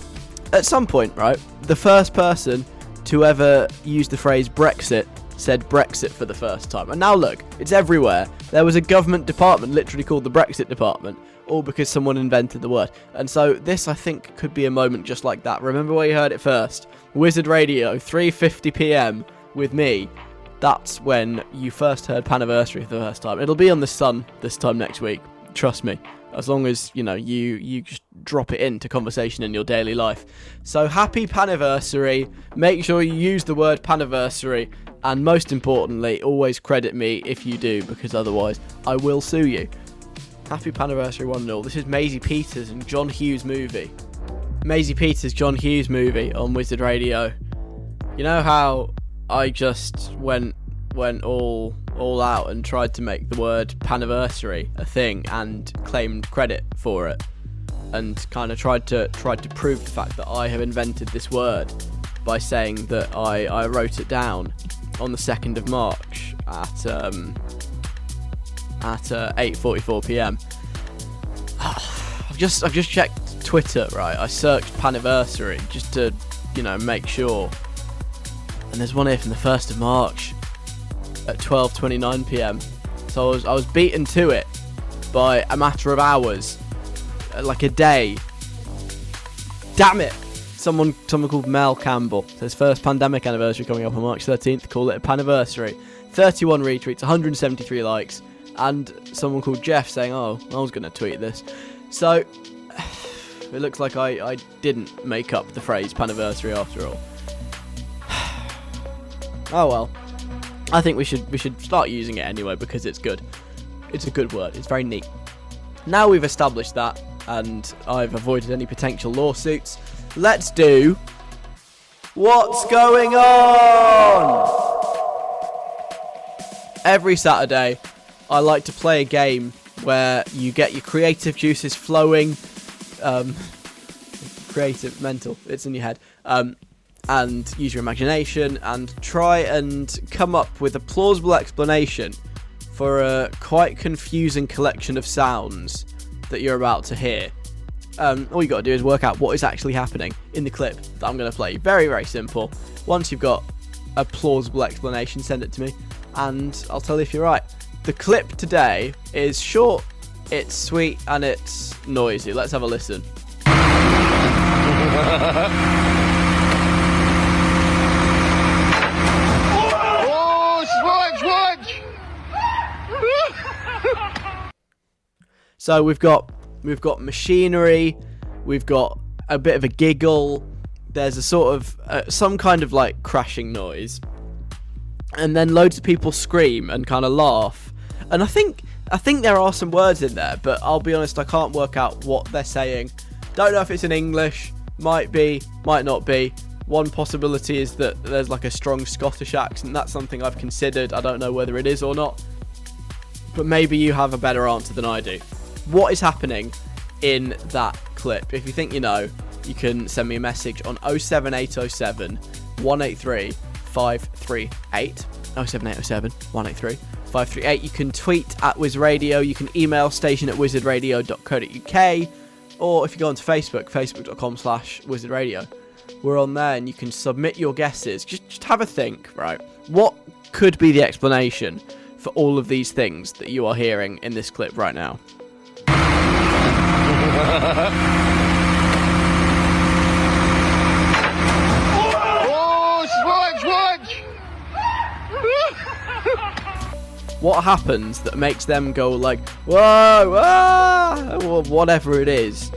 [0.52, 2.64] at some point, right, the first person
[3.06, 6.90] to ever use the phrase Brexit said Brexit for the first time.
[6.90, 8.28] And now look, it's everywhere.
[8.50, 12.68] There was a government department literally called the Brexit department, all because someone invented the
[12.68, 12.90] word.
[13.14, 15.62] And so this I think could be a moment just like that.
[15.62, 16.88] Remember where you heard it first?
[17.14, 19.24] Wizard Radio, 3:50 p.m.
[19.54, 20.08] with me,
[20.60, 23.40] that's when you first heard Paniversary for the first time.
[23.40, 25.20] It'll be on the Sun this time next week.
[25.52, 25.98] Trust me.
[26.34, 29.94] As long as you know you you just drop it into conversation in your daily
[29.94, 30.24] life.
[30.62, 32.32] So happy Paniversary.
[32.56, 34.70] Make sure you use the word Paniversary,
[35.04, 39.68] and most importantly, always credit me if you do, because otherwise I will sue you.
[40.48, 41.62] Happy Paniversary 1 0.
[41.62, 43.90] This is Maisie Peters and John Hughes movie.
[44.64, 47.32] Maisie Peters, John Hughes movie on Wizard Radio.
[48.16, 48.94] You know how
[49.28, 50.54] I just went
[50.94, 56.30] went all all out and tried to make the word paniversary a thing and claimed
[56.30, 57.22] credit for it
[57.92, 61.30] and kind of tried to tried to prove the fact that I have invented this
[61.30, 61.72] word
[62.24, 64.52] by saying that I, I wrote it down
[65.00, 67.34] on the 2nd of March at um,
[68.82, 70.38] at uh, 8:44 p.m.
[71.60, 74.16] I've just I've just checked Twitter, right?
[74.16, 76.12] I searched paniversary just to,
[76.56, 77.50] you know, make sure.
[78.72, 80.34] And there's one here from the 1st of March
[81.26, 82.60] at 12:29 p.m.
[83.08, 84.46] So I was I was beaten to it
[85.12, 86.58] by a matter of hours,
[87.34, 88.16] uh, like a day.
[89.76, 90.12] Damn it!
[90.12, 94.68] Someone someone called Mel Campbell says first pandemic anniversary coming up on March 13th.
[94.68, 95.76] Call it a paniversary.
[96.12, 98.22] 31 retweets, 173 likes,
[98.56, 101.44] and someone called Jeff saying, "Oh, I was going to tweet this."
[101.90, 102.12] So
[103.52, 106.98] it looks like I, I didn't make up the phrase paniversary after all.
[109.52, 109.90] oh well.
[110.74, 113.22] I think we should we should start using it anyway because it's good.
[113.92, 114.56] It's a good word.
[114.56, 115.08] It's very neat.
[115.86, 119.78] Now we've established that and I've avoided any potential lawsuits.
[120.16, 120.98] Let's do
[122.14, 124.50] What's going on?
[126.84, 127.78] Every Saturday
[128.28, 129.52] I like to play a game
[129.84, 132.36] where you get your creative juices flowing
[133.00, 133.36] um,
[134.48, 136.56] creative mental it's in your head um,
[137.08, 142.12] and use your imagination and try and come up with a plausible explanation
[142.72, 145.84] for a quite confusing collection of sounds
[146.30, 147.30] that you're about to hear.
[147.98, 150.50] Um, all you got to do is work out what is actually happening in the
[150.50, 151.56] clip that I'm going to play.
[151.56, 152.50] Very, very simple.
[152.86, 153.44] Once you've got
[153.96, 155.72] a plausible explanation, send it to me
[156.16, 157.42] and I'll tell you if you're right.
[157.84, 159.84] The clip today is short,
[160.30, 162.32] it's sweet, and it's noisy.
[162.32, 163.02] Let's have a listen.
[175.64, 176.30] So we've got
[176.62, 177.96] we've got machinery,
[178.44, 179.00] we've got
[179.30, 180.46] a bit of a giggle.
[180.90, 183.98] There's a sort of uh, some kind of like crashing noise,
[185.16, 187.72] and then loads of people scream and kind of laugh.
[188.10, 188.60] And I think
[188.92, 191.78] I think there are some words in there, but I'll be honest, I can't work
[191.78, 192.90] out what they're saying.
[193.34, 194.52] Don't know if it's in English.
[194.80, 196.34] Might be, might not be.
[196.66, 199.72] One possibility is that there's like a strong Scottish accent.
[199.72, 200.92] That's something I've considered.
[200.92, 202.22] I don't know whether it is or not.
[203.34, 205.18] But maybe you have a better answer than I do.
[205.66, 206.52] What is happening
[207.02, 208.34] in that clip?
[208.34, 209.08] If you think you know,
[209.46, 212.16] you can send me a message on 07807
[212.62, 214.98] 183 538.
[215.34, 217.62] 07807 183 538.
[217.62, 219.20] You can tweet at Wizard Radio.
[219.20, 222.08] You can email station at wizardradio.co.uk.
[222.60, 225.46] Or if you go onto Facebook, facebook.com slash wizardradio,
[226.02, 228.04] we're on there and you can submit your guesses.
[228.04, 229.40] Just, just have a think, right?
[229.68, 229.94] What
[230.32, 231.60] could be the explanation
[231.98, 234.98] for all of these things that you are hearing in this clip right now?
[247.24, 252.52] What happens that makes them go like whoa, whoa or whatever it is?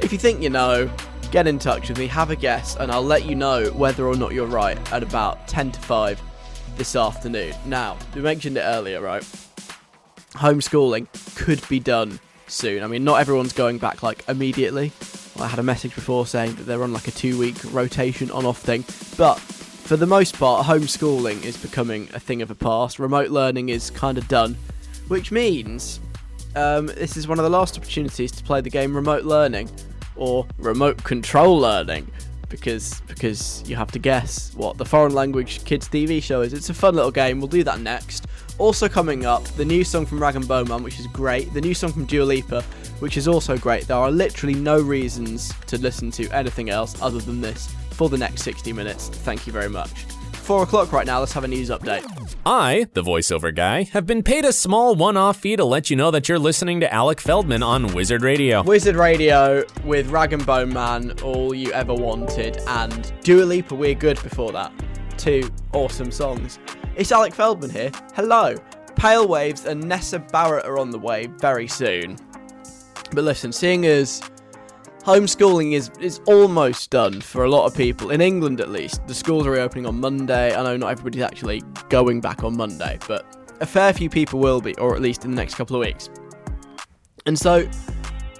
[0.00, 0.90] If you think you know
[1.30, 4.14] get in touch with me have a guess and i'll let you know whether or
[4.14, 6.20] not you're right at about 10 to 5
[6.76, 7.54] this afternoon.
[7.64, 9.22] Now we mentioned it earlier right?
[10.34, 12.20] Homeschooling could be done
[12.52, 14.92] soon i mean not everyone's going back like immediately
[15.40, 18.44] i had a message before saying that they're on like a two week rotation on
[18.44, 18.84] off thing
[19.16, 19.38] but
[19.82, 22.98] for the most part, homeschooling is becoming a thing of the past.
[22.98, 24.56] Remote learning is kind of done,
[25.08, 26.00] which means
[26.54, 29.68] um, this is one of the last opportunities to play the game remote learning
[30.16, 32.10] or remote control learning
[32.48, 36.52] because because you have to guess what the foreign language kids TV show is.
[36.52, 37.38] It's a fun little game.
[37.38, 38.26] We'll do that next.
[38.62, 41.52] Also coming up, the new song from Rag and Bone Man, which is great.
[41.52, 42.62] The new song from Dua Lipa,
[43.00, 43.88] which is also great.
[43.88, 48.16] There are literally no reasons to listen to anything else other than this for the
[48.16, 49.08] next 60 minutes.
[49.08, 50.04] Thank you very much.
[50.34, 52.04] Four o'clock right now, let's have a news update.
[52.46, 55.96] I, the voiceover guy, have been paid a small one off fee to let you
[55.96, 58.62] know that you're listening to Alec Feldman on Wizard Radio.
[58.62, 63.96] Wizard Radio with Rag and Bone Man, all you ever wanted, and Dua Lipa, We're
[63.96, 64.72] Good before that.
[65.16, 66.58] Two awesome songs.
[66.96, 67.90] It's Alec Feldman here.
[68.14, 68.54] Hello.
[68.96, 72.16] Pale Waves and Nessa Barrett are on the way very soon.
[73.12, 74.22] But listen, seeing as
[75.00, 79.06] homeschooling is is almost done for a lot of people in England at least.
[79.06, 80.54] The schools are reopening on Monday.
[80.54, 84.60] I know not everybody's actually going back on Monday, but a fair few people will
[84.60, 86.10] be, or at least in the next couple of weeks.
[87.26, 87.68] And so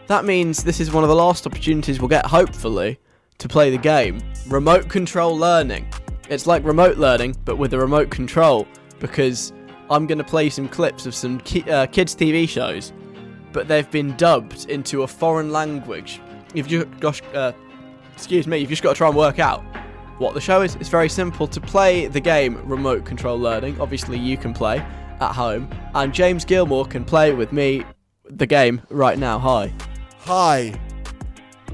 [0.07, 2.99] that means this is one of the last opportunities we'll get, hopefully,
[3.39, 4.21] to play the game.
[4.49, 5.87] Remote control learning.
[6.29, 8.67] It's like remote learning, but with a remote control,
[9.01, 9.53] because
[9.91, 12.93] I'm going to play some clips of some ki- uh, kids' TV shows,
[13.53, 16.21] but they've been dubbed into a foreign language.
[16.55, 17.53] If just got, uh,
[18.15, 19.63] excuse me, you've just got to try and work out
[20.19, 20.77] what the show is.
[20.77, 23.79] It's very simple to play the game Remote Control Learning.
[23.81, 24.79] Obviously, you can play
[25.21, 27.85] at home, and James Gilmore can play with me
[28.31, 29.39] the game right now.
[29.39, 29.73] Hi.
[30.21, 30.73] Hi.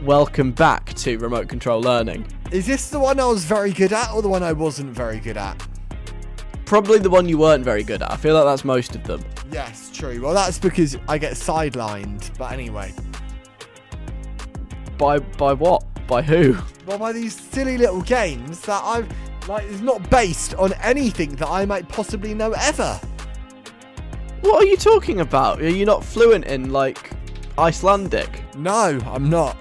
[0.02, 2.24] Welcome back to Remote Control Learning.
[2.52, 5.18] Is this the one I was very good at or the one I wasn't very
[5.18, 5.66] good at?
[6.64, 8.12] Probably the one you weren't very good at.
[8.12, 9.24] I feel like that's most of them.
[9.50, 10.22] Yes, true.
[10.22, 12.36] Well, that's because I get sidelined.
[12.38, 12.94] But anyway.
[14.96, 15.84] By by what?
[16.06, 16.56] By who?
[16.86, 19.12] Well, by these silly little games that I've
[19.48, 23.00] like is not based on anything that I might possibly know ever.
[24.42, 25.60] What are you talking about?
[25.60, 27.10] Are you not fluent in like
[27.58, 28.44] Icelandic?
[28.56, 29.56] No, I'm not.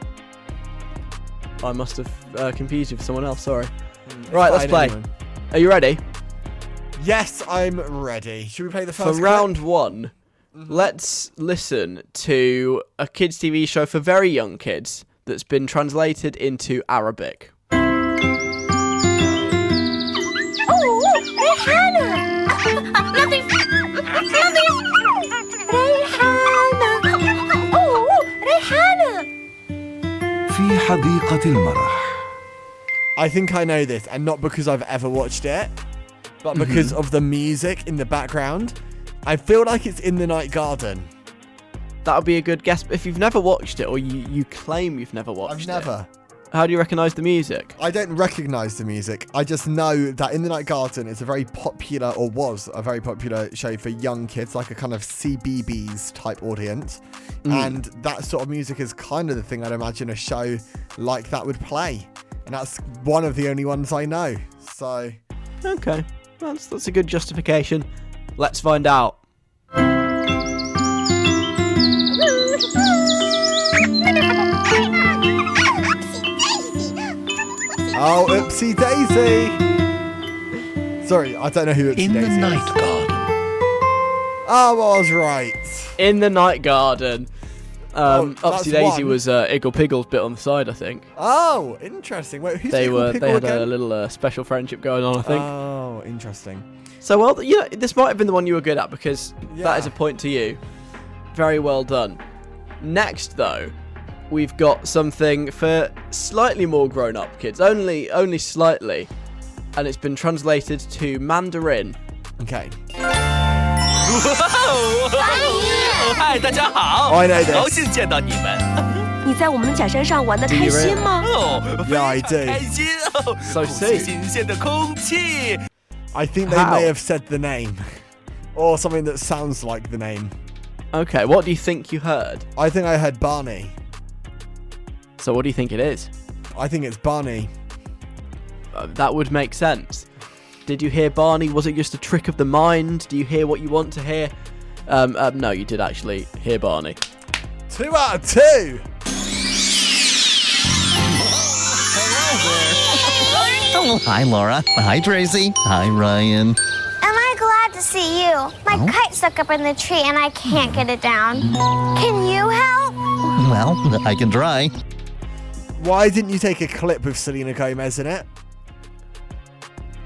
[1.63, 3.41] I must have uh, confused you with someone else.
[3.41, 3.67] Sorry.
[4.31, 4.85] Right, let's play.
[4.89, 5.03] anyway.
[5.51, 5.97] Are you ready?
[7.03, 8.45] Yes, I'm ready.
[8.45, 9.23] Should we play the first For clip?
[9.23, 10.11] round one,
[10.53, 16.81] let's listen to a kids' TV show for very young kids that's been translated into
[16.89, 17.51] Arabic.
[30.76, 32.02] في حديقة المرح
[33.18, 35.68] I think I know this, and not because I've ever watched it,
[36.42, 38.80] but because of the music in the background.
[39.26, 40.96] I feel like it's in the Night Garden.
[42.04, 42.84] That would be a good guess.
[42.90, 46.06] If you've never watched it, or you, you claim you've never watched I've it, never.
[46.51, 47.75] how do you recognise the music?
[47.79, 49.27] I don't recognize the music.
[49.33, 52.81] I just know that In the Night Garden is a very popular, or was a
[52.81, 57.01] very popular show for young kids, like a kind of CBBC type audience.
[57.43, 57.51] Mm.
[57.51, 60.57] And that sort of music is kind of the thing I'd imagine a show
[60.97, 62.07] like that would play.
[62.45, 64.35] And that's one of the only ones I know.
[64.59, 65.11] So,
[65.65, 66.05] Okay,
[66.39, 67.83] that's that's a good justification.
[68.37, 69.19] Let's find out.
[77.99, 79.47] Oh, Oopsie Daisy!
[81.07, 82.37] Sorry, I don't know who Oopsie In the Daisy is.
[82.39, 83.07] night garden.
[84.49, 85.89] Oh, I was right.
[85.97, 87.27] In the Night Garden.
[87.93, 89.11] Um, Oh, that's Upsy Daisy one.
[89.11, 91.03] was uh, Iggle Piggle's bit on the side, I think.
[91.17, 92.41] Oh, interesting.
[92.41, 93.61] Wait, who's they Iggle were Piggle they had again?
[93.61, 95.41] a little uh, special friendship going on, I think.
[95.41, 96.63] Oh, interesting.
[96.99, 99.33] so well, you know, this might have been the one you were good at because
[99.55, 100.57] that is a point to you.
[101.35, 102.17] Very well done.
[102.81, 103.69] Next, though,
[104.30, 109.06] we've got something for slightly more grown-up kids, only only slightly,
[109.76, 111.94] and it's been translated to Mandarin.
[112.40, 112.68] Okay.
[116.16, 117.52] 嗨，大家好 I know this.
[117.52, 118.58] 高兴见到你们。
[119.24, 121.22] 你在我们的假山上玩的开心吗？
[121.26, 122.44] 哦， Yeah, I do.
[122.46, 124.04] 开心哦， So 呼吸 sick.
[124.04, 125.56] 新鲜的空气。
[126.12, 126.74] I think they How?
[126.76, 127.74] may have said the name.
[128.54, 130.28] or something that sounds like the name.
[130.92, 132.44] Okay, what do you think you heard?
[132.58, 133.70] I think I heard Barney.
[135.27, 136.09] So what do you think it is?
[136.57, 137.49] I think it's Barney.
[138.73, 140.05] Uh, that would make sense.
[140.65, 141.49] Did you hear Barney?
[141.49, 143.09] Was it just a trick of the mind?
[143.09, 144.29] Do you hear what you want to hear?
[144.87, 146.95] Um, um, no, you did actually hear Barney.
[147.69, 148.79] Two out of two.
[153.75, 154.63] Oh, hi, Laura.
[154.77, 155.51] Hi, Tracy.
[155.57, 156.51] Hi, Ryan.
[156.51, 156.55] Am
[157.01, 158.31] I glad to see you?
[158.65, 161.41] My kite stuck up in the tree and I can't get it down.
[161.41, 162.93] Can you help?
[163.51, 164.69] Well, I can try.
[165.79, 168.25] Why didn't you take a clip with Selena Gomez in it?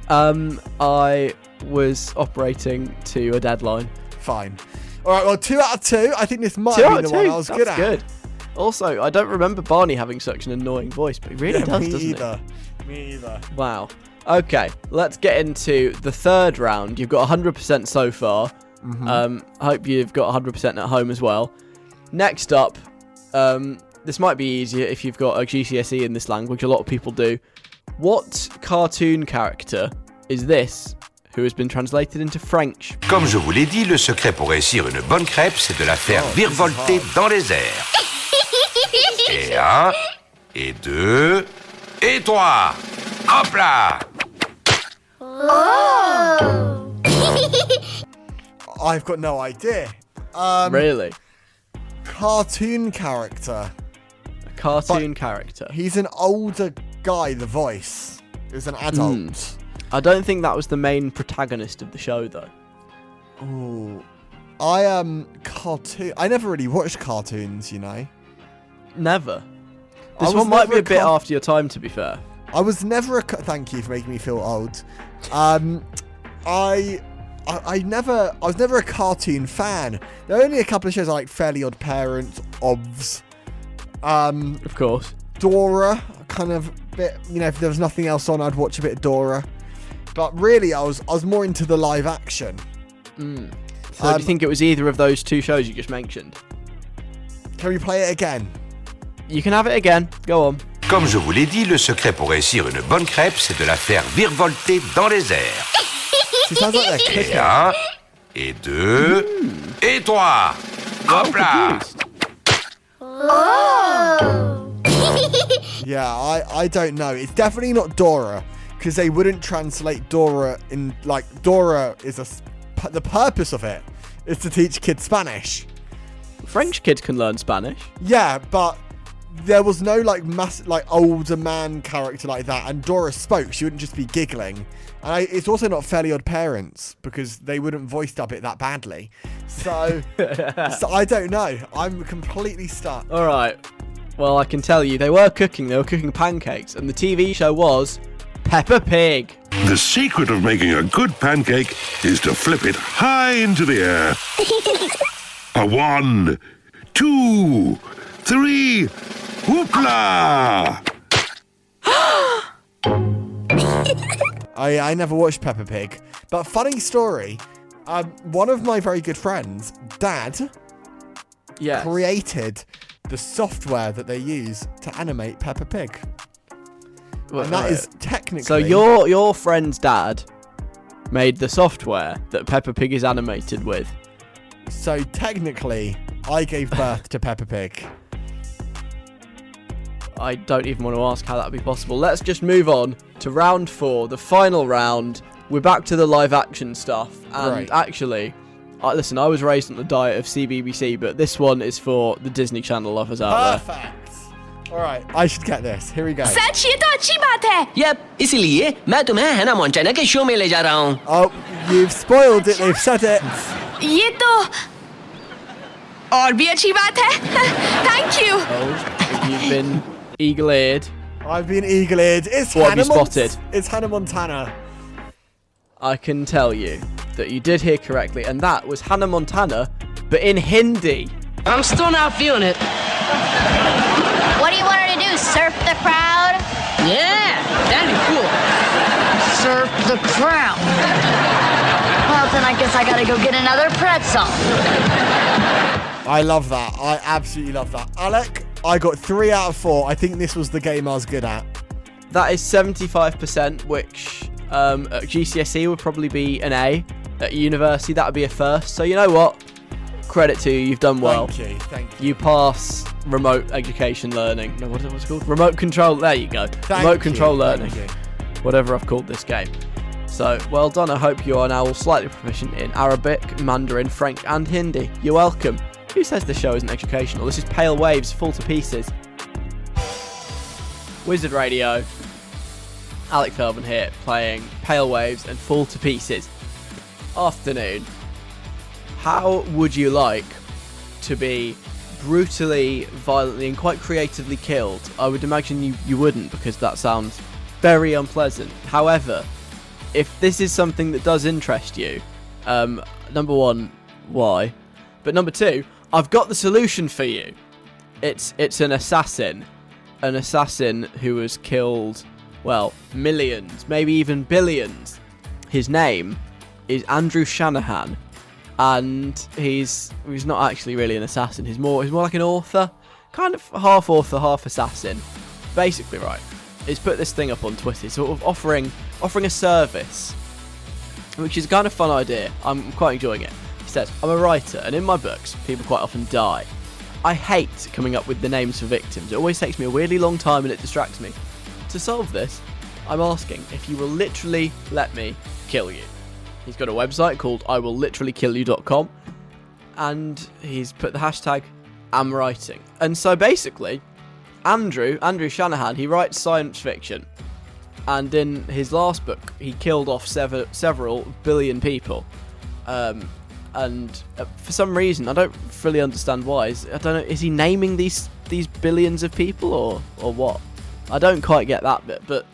[0.10, 1.34] Um, I
[1.66, 3.90] was operating to a deadline.
[4.20, 4.58] Fine.
[5.06, 5.26] All right.
[5.26, 6.14] Well, two out of two.
[6.18, 7.26] I think this might Two be the of one.
[7.30, 7.78] I was That's good at.
[7.78, 8.04] good.
[8.58, 11.82] Also, I don't remember Barney having such an annoying voice, but he really Yeah, does,
[11.82, 12.40] me doesn't either.
[12.86, 13.40] Me either.
[13.56, 13.88] Wow.
[14.28, 17.00] Okay, let's get into the third round.
[17.00, 18.52] You've got 100% so far.
[18.86, 19.08] Mhm.
[19.08, 21.52] Um, I hope you've got 100% at home as well.
[22.12, 22.78] Next up,
[23.34, 26.64] um, this might be easier if you've got a GCSE in this language.
[26.64, 27.38] A lot of people do.
[27.98, 29.90] What cartoon character
[30.30, 30.96] is this
[31.36, 32.98] who has been translated into French?
[33.08, 35.96] Comme je vous l'ai dit, le secret pour réussir une bonne crêpe, c'est de la
[35.96, 37.92] faire virevolter dans les airs.
[39.30, 39.92] Et un,
[40.56, 41.46] et deux,
[42.02, 42.74] et trois.
[43.30, 44.00] Hop là
[45.24, 46.92] Oh.
[48.84, 49.90] I've got no idea.
[50.34, 51.12] Um, really?
[52.04, 53.72] Cartoon character.
[54.62, 55.68] Cartoon character.
[55.72, 57.34] He's an older guy.
[57.34, 58.22] The voice
[58.54, 59.58] is an adult.
[59.60, 59.96] Hmm.
[59.96, 62.50] I don't think that was the main protagonist of the show, though.
[63.44, 64.04] Ooh.
[64.60, 66.14] I um cartoon.
[66.16, 67.72] I never really watched cartoons.
[67.72, 68.08] You know.
[68.96, 69.44] Never.
[70.20, 72.20] This one might be a bit car- after your time, to be fair.
[72.54, 73.24] I was never a.
[73.24, 74.84] Thank you for making me feel old.
[75.32, 75.84] Um,
[76.46, 77.02] I,
[77.48, 78.36] I, I never.
[78.42, 80.00] I was never a cartoon fan.
[80.28, 83.24] There are only a couple of shows I like Fairly Odd Parents, Obs,
[84.04, 85.14] um, Of course.
[85.40, 86.02] Dora.
[86.28, 87.18] Kind of bit.
[87.30, 89.44] You know, if there was nothing else on, I'd watch a bit of Dora.
[90.16, 92.56] But really, I was I was more into the live action.
[93.20, 93.52] Mm.
[93.94, 96.36] So do Um, you think it was either of those two shows you just mentioned?
[97.58, 98.48] Can we play it again?
[99.30, 100.10] You can have it again.
[100.26, 100.58] Go on.
[100.90, 103.76] Comme je vous l'ai dit, le secret pour réussir une bonne crêpe, c'est de la
[103.76, 105.68] faire virevolter dans les airs.
[106.50, 107.74] She sounds like they're Et un,
[108.36, 109.26] et deux,
[109.82, 110.54] et trois.
[111.08, 111.80] Hop là
[113.24, 114.68] Oh.
[115.86, 117.10] Yeah, I, I don't know.
[117.14, 118.44] It's definitely not Dora
[118.78, 122.42] because they wouldn't translate Dora in like Dora is a s-
[122.76, 123.84] pu- the purpose of it
[124.26, 125.66] is to teach kids Spanish.
[126.46, 127.80] French kids can learn Spanish.
[128.02, 128.78] Yeah, but
[129.46, 133.52] there was no like mass like older man character like that, and Dora spoke.
[133.54, 134.66] She wouldn't just be giggling.
[135.04, 138.60] And I, it's also not Fairly Odd Parents because they wouldn't voice dub it that
[138.60, 139.10] badly.
[139.48, 141.58] So, so I don't know.
[141.74, 143.06] I'm completely stuck.
[143.12, 143.58] All right.
[144.18, 145.68] Well, I can tell you, they were cooking.
[145.68, 148.00] They were cooking pancakes, and the TV show was
[148.44, 149.36] Peppa Pig.
[149.66, 154.14] The secret of making a good pancake is to flip it high into the air.
[155.64, 156.40] A one,
[156.94, 157.76] two,
[158.24, 158.88] three,
[159.48, 160.88] whoopla!
[164.56, 166.02] I, I never watched Peppa Pig.
[166.30, 167.38] But funny story,
[167.88, 170.50] um, one of my very good friends, Dad,
[171.60, 171.84] Yes.
[171.84, 172.64] created
[173.10, 176.00] the software that they use to animate Peppa Pig.
[177.32, 177.72] Well, and that right.
[177.72, 178.44] is technically.
[178.44, 180.24] So your your friend's dad
[181.12, 183.90] made the software that Peppa Pig is animated with.
[184.70, 185.96] So technically,
[186.30, 187.84] I gave birth to Peppa Pig.
[190.20, 191.98] I don't even want to ask how that would be possible.
[191.98, 195.23] Let's just move on to round four, the final round.
[195.51, 197.11] We're back to the live action stuff.
[197.33, 197.71] And Right.
[197.73, 198.35] actually,
[198.83, 202.17] uh, listen, I was raised on the diet of CBBC, but this one is for
[202.23, 203.59] the Disney Channel lovers out there.
[203.59, 203.93] Perfect.
[204.73, 205.91] All right, I should get this.
[205.97, 206.25] Here we go.
[206.25, 210.35] सच ये तो अच्छी बात है yup इसलिए मैं तुम्हें Hannah Montana के show में
[210.37, 211.31] ले जा रहा हूँ Oh,
[211.71, 212.59] you've spoiled it.
[212.59, 213.23] They've said it.
[213.85, 214.33] ये तो
[216.17, 217.11] और भी अच्छी बात है
[217.87, 218.67] thank you Oh,
[219.31, 219.71] you've been
[220.19, 220.89] eagle-eared.
[221.32, 222.28] I've been eagle-eared.
[222.30, 223.38] It's What have Hannah you Mont- spotted?
[223.54, 224.54] It's Hannah Montana.
[225.80, 226.82] I can tell you
[227.16, 229.72] that you did hear correctly, and that was Hannah Montana,
[230.10, 231.08] but in Hindi.
[231.46, 232.58] I'm still not feeling it
[234.42, 235.18] What do you want her to do?
[235.18, 236.36] Surf the crowd?
[236.86, 237.40] yeah
[237.72, 238.28] that'd be cool
[239.42, 240.60] Surf the crowd.
[242.12, 244.28] Well, then I guess I gotta go get another pretzel.
[246.12, 246.76] I love that.
[246.78, 247.90] I absolutely love that.
[247.98, 249.90] Alec, I got three out of four.
[249.90, 251.46] I think this was the game I was good at.
[252.12, 256.86] That is 75%, which um, at GCSE would probably be an A.
[257.20, 258.74] At university, that would be a first.
[258.76, 259.44] So you know what?
[260.08, 261.28] Credit to you, you've done well.
[261.28, 261.60] Thank you.
[261.60, 262.08] Thank you.
[262.08, 264.58] You pass remote education learning.
[264.58, 265.28] No, what was it called?
[265.28, 265.96] Remote control.
[265.96, 266.48] There you go.
[266.48, 267.76] Thank remote you, control thank learning.
[267.76, 267.88] you.
[268.42, 269.48] Whatever I've called this game.
[270.08, 270.90] So well done.
[270.90, 274.90] I hope you are now all slightly proficient in Arabic, Mandarin, French, and Hindi.
[275.02, 275.58] You're welcome.
[275.94, 277.26] Who says the show isn't educational?
[277.26, 278.90] This is Pale Waves, Fall to Pieces.
[281.06, 281.84] Wizard Radio.
[283.12, 286.30] Alec Feldman here, playing Pale Waves and Fall to Pieces.
[287.18, 287.86] Afternoon.
[289.00, 290.24] How would you like
[291.02, 291.58] to be
[292.00, 294.90] brutally, violently, and quite creatively killed?
[294.98, 297.20] I would imagine you, you wouldn't because that sounds
[297.60, 298.50] very unpleasant.
[298.68, 299.26] However,
[299.94, 302.02] if this is something that does interest you,
[302.46, 302.82] um,
[303.12, 303.70] number one,
[304.08, 304.54] why?
[305.04, 307.34] But number two, I've got the solution for you.
[308.02, 309.44] It's it's an assassin,
[310.02, 312.04] an assassin who has killed,
[312.44, 315.00] well, millions, maybe even billions.
[315.50, 316.18] His name
[316.70, 317.98] is Andrew Shanahan,
[318.58, 321.44] and he's he's not actually really an assassin.
[321.44, 322.72] He's more he's more like an author,
[323.12, 325.02] kind of half author, half assassin.
[325.56, 326.22] Basically, right.
[326.66, 328.72] He's put this thing up on Twitter, sort of offering
[329.02, 330.14] offering a service,
[331.18, 332.32] which is kind of fun idea.
[332.46, 333.34] I'm quite enjoying it.
[333.72, 336.46] Says, "I'm a writer, and in my books, people quite often die.
[337.04, 339.12] I hate coming up with the names for victims.
[339.12, 341.12] It always takes me a weirdly long time, and it distracts me.
[341.70, 342.42] To solve this,
[342.90, 345.16] I'm asking if you will literally let me
[345.48, 345.84] kill you.
[346.46, 348.90] He's got a website called iwillliterallykillyou.com
[349.78, 351.44] and he's put the hashtag
[351.94, 352.60] am writing.
[352.80, 353.82] And so basically,
[354.46, 357.06] Andrew, Andrew Shanahan, he writes science fiction.
[357.88, 362.06] And in his last book, he killed off sever- several billion people.
[362.68, 363.08] Um,
[363.54, 366.48] and uh, for some reason, I don't fully understand why.
[366.48, 367.12] Is, I don't know.
[367.12, 370.40] Is he naming these these billions of people or or what?
[370.90, 372.02] I don't quite get that bit.
[372.08, 372.26] But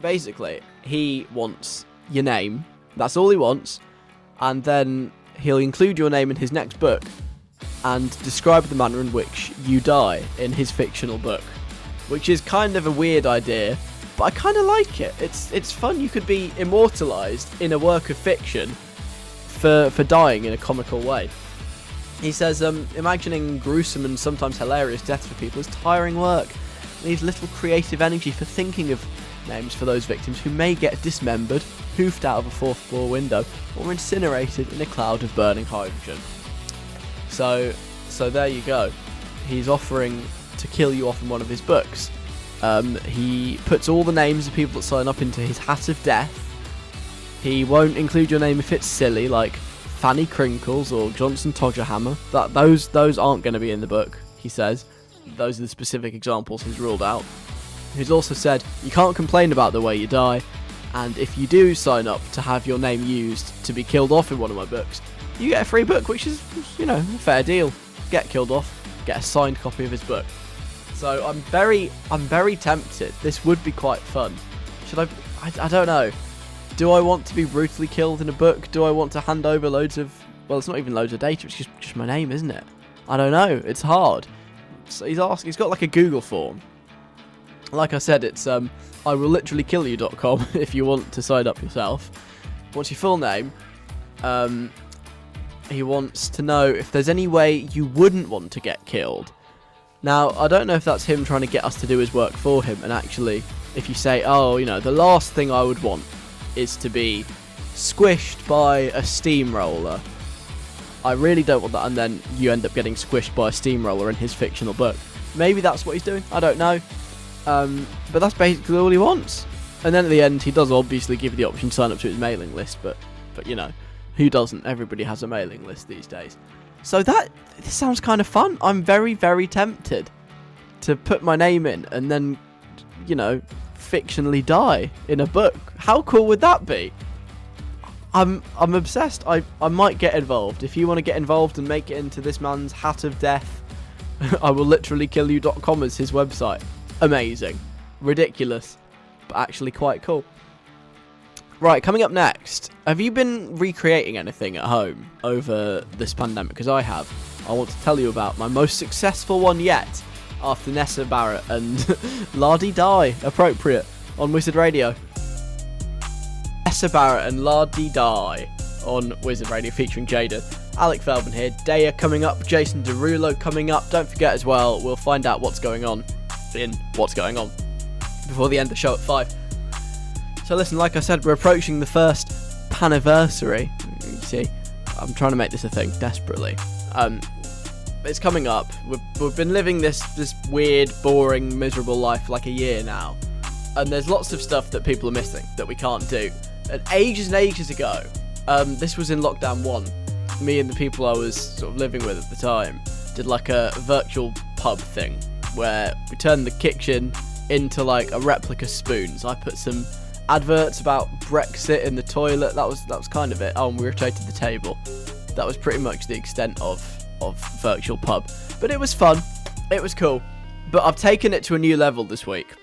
[0.00, 2.64] basically, he wants your name.
[2.96, 3.80] That's all he wants,
[4.40, 7.02] and then he'll include your name in his next book
[7.84, 11.42] and describe the manner in which you die in his fictional book,
[12.08, 13.76] which is kind of a weird idea,
[14.16, 15.14] but I kind of like it.
[15.20, 16.00] It's it's fun.
[16.00, 18.74] You could be immortalized in a work of fiction
[19.54, 21.30] for for dying in a comical way.
[22.20, 26.48] He says, um, imagining gruesome and sometimes hilarious deaths for people is tiring work.
[27.00, 29.04] It needs little creative energy for thinking of
[29.48, 31.62] names for those victims who may get dismembered,
[31.96, 33.44] hoofed out of a fourth floor window,
[33.78, 36.18] or incinerated in a cloud of burning hydrogen.
[37.28, 37.72] So,
[38.08, 38.90] so there you go.
[39.46, 40.22] He's offering
[40.58, 42.10] to kill you off in one of his books.
[42.62, 46.02] Um, he puts all the names of people that sign up into his hat of
[46.04, 46.40] death.
[47.44, 52.16] He won't include your name if it's silly, like Fanny Crinkles or Johnson Todgerhammer.
[52.30, 54.18] That those those aren't going to be in the book.
[54.38, 54.86] He says
[55.36, 57.22] those are the specific examples he's ruled out.
[57.94, 60.40] He's also said you can't complain about the way you die,
[60.94, 64.32] and if you do sign up to have your name used to be killed off
[64.32, 65.02] in one of my books,
[65.38, 66.42] you get a free book, which is
[66.78, 67.70] you know a fair deal.
[68.10, 70.24] Get killed off, get a signed copy of his book.
[70.94, 73.12] So I'm very I'm very tempted.
[73.22, 74.34] This would be quite fun.
[74.86, 75.08] Should I?
[75.42, 76.10] I, I don't know.
[76.76, 78.68] Do I want to be brutally killed in a book?
[78.72, 80.12] Do I want to hand over loads of?
[80.48, 81.46] Well, it's not even loads of data.
[81.46, 82.64] It's just just my name, isn't it?
[83.08, 83.62] I don't know.
[83.64, 84.26] It's hard.
[84.88, 85.48] So he's asking.
[85.48, 86.60] He's got like a Google form.
[87.70, 88.70] Like I said, it's um,
[89.06, 92.10] I will literally kill you.com if you want to sign up yourself.
[92.72, 93.52] What's your full name?
[94.24, 94.72] Um,
[95.70, 99.32] he wants to know if there's any way you wouldn't want to get killed.
[100.02, 102.32] Now, I don't know if that's him trying to get us to do his work
[102.32, 103.42] for him, and actually,
[103.76, 106.02] if you say, oh, you know, the last thing I would want
[106.56, 107.24] is to be
[107.74, 110.00] squished by a steamroller.
[111.04, 114.08] I really don't want that, and then you end up getting squished by a steamroller
[114.08, 114.96] in his fictional book.
[115.34, 116.22] Maybe that's what he's doing.
[116.32, 116.80] I don't know.
[117.46, 119.46] Um, but that's basically all he wants.
[119.84, 121.98] And then at the end, he does obviously give you the option to sign up
[121.98, 122.96] to his mailing list, but
[123.34, 123.70] but you know,
[124.16, 124.64] who doesn't?
[124.64, 126.38] Everybody has a mailing list these days.
[126.82, 127.28] So that
[127.58, 128.56] this sounds kind of fun.
[128.62, 130.10] I'm very very tempted
[130.82, 132.38] to put my name in and then
[133.06, 133.42] you know,
[133.94, 135.54] fictionally die in a book.
[135.76, 136.92] How cool would that be?
[138.12, 139.24] I'm I'm obsessed.
[139.26, 140.64] I I might get involved.
[140.64, 143.62] If you want to get involved and make it into this man's hat of death,
[144.42, 146.62] I will literally kill you.com as his website.
[147.00, 147.58] Amazing.
[148.00, 148.78] Ridiculous,
[149.28, 150.24] but actually quite cool.
[151.60, 152.72] Right, coming up next.
[152.86, 156.50] Have you been recreating anything at home over this pandemic?
[156.50, 157.08] Because I have.
[157.48, 160.02] I want to tell you about my most successful one yet
[160.44, 161.96] after Nessa Barrett and
[162.34, 163.86] La Di Die, appropriate,
[164.18, 164.94] on Wizard Radio.
[166.66, 168.48] Nessa Barrett and La Di Die
[168.84, 170.60] on Wizard Radio featuring jxdn.
[170.76, 173.88] Alec Feldman here, Daya coming up, Jason Derulo coming up.
[173.90, 176.04] Don't forget as well, we'll find out what's going on
[176.54, 177.50] in What's Going On
[178.28, 179.34] before the end of the show at 5.
[180.44, 182.28] So listen, like I said, we're approaching the first
[182.70, 183.70] paniversary.
[184.04, 184.46] You see,
[185.00, 186.56] I'm trying to make this a thing desperately.
[186.92, 187.20] Um,
[188.04, 188.66] it's coming up.
[188.86, 193.16] We've, we've been living this this weird, boring, miserable life for like a year now,
[193.76, 196.30] and there's lots of stuff that people are missing that we can't do.
[196.70, 198.02] And ages and ages ago,
[198.48, 199.84] um, this was in lockdown one.
[200.40, 202.80] Me and the people I was sort of living with at the time
[203.14, 205.18] did like a virtual pub thing
[205.54, 207.12] where we turned the kitchen
[207.50, 209.24] into like a replica spoons.
[209.24, 209.86] I put some
[210.28, 212.54] adverts about Brexit in the toilet.
[212.54, 213.52] That was that was kind of it.
[213.56, 214.78] Oh, and we rotated the table.
[215.36, 216.80] That was pretty much the extent of
[217.20, 218.30] of virtual pub.
[218.60, 219.22] But it was fun.
[219.70, 220.22] It was cool.
[220.70, 222.54] But I've taken it to a new level this week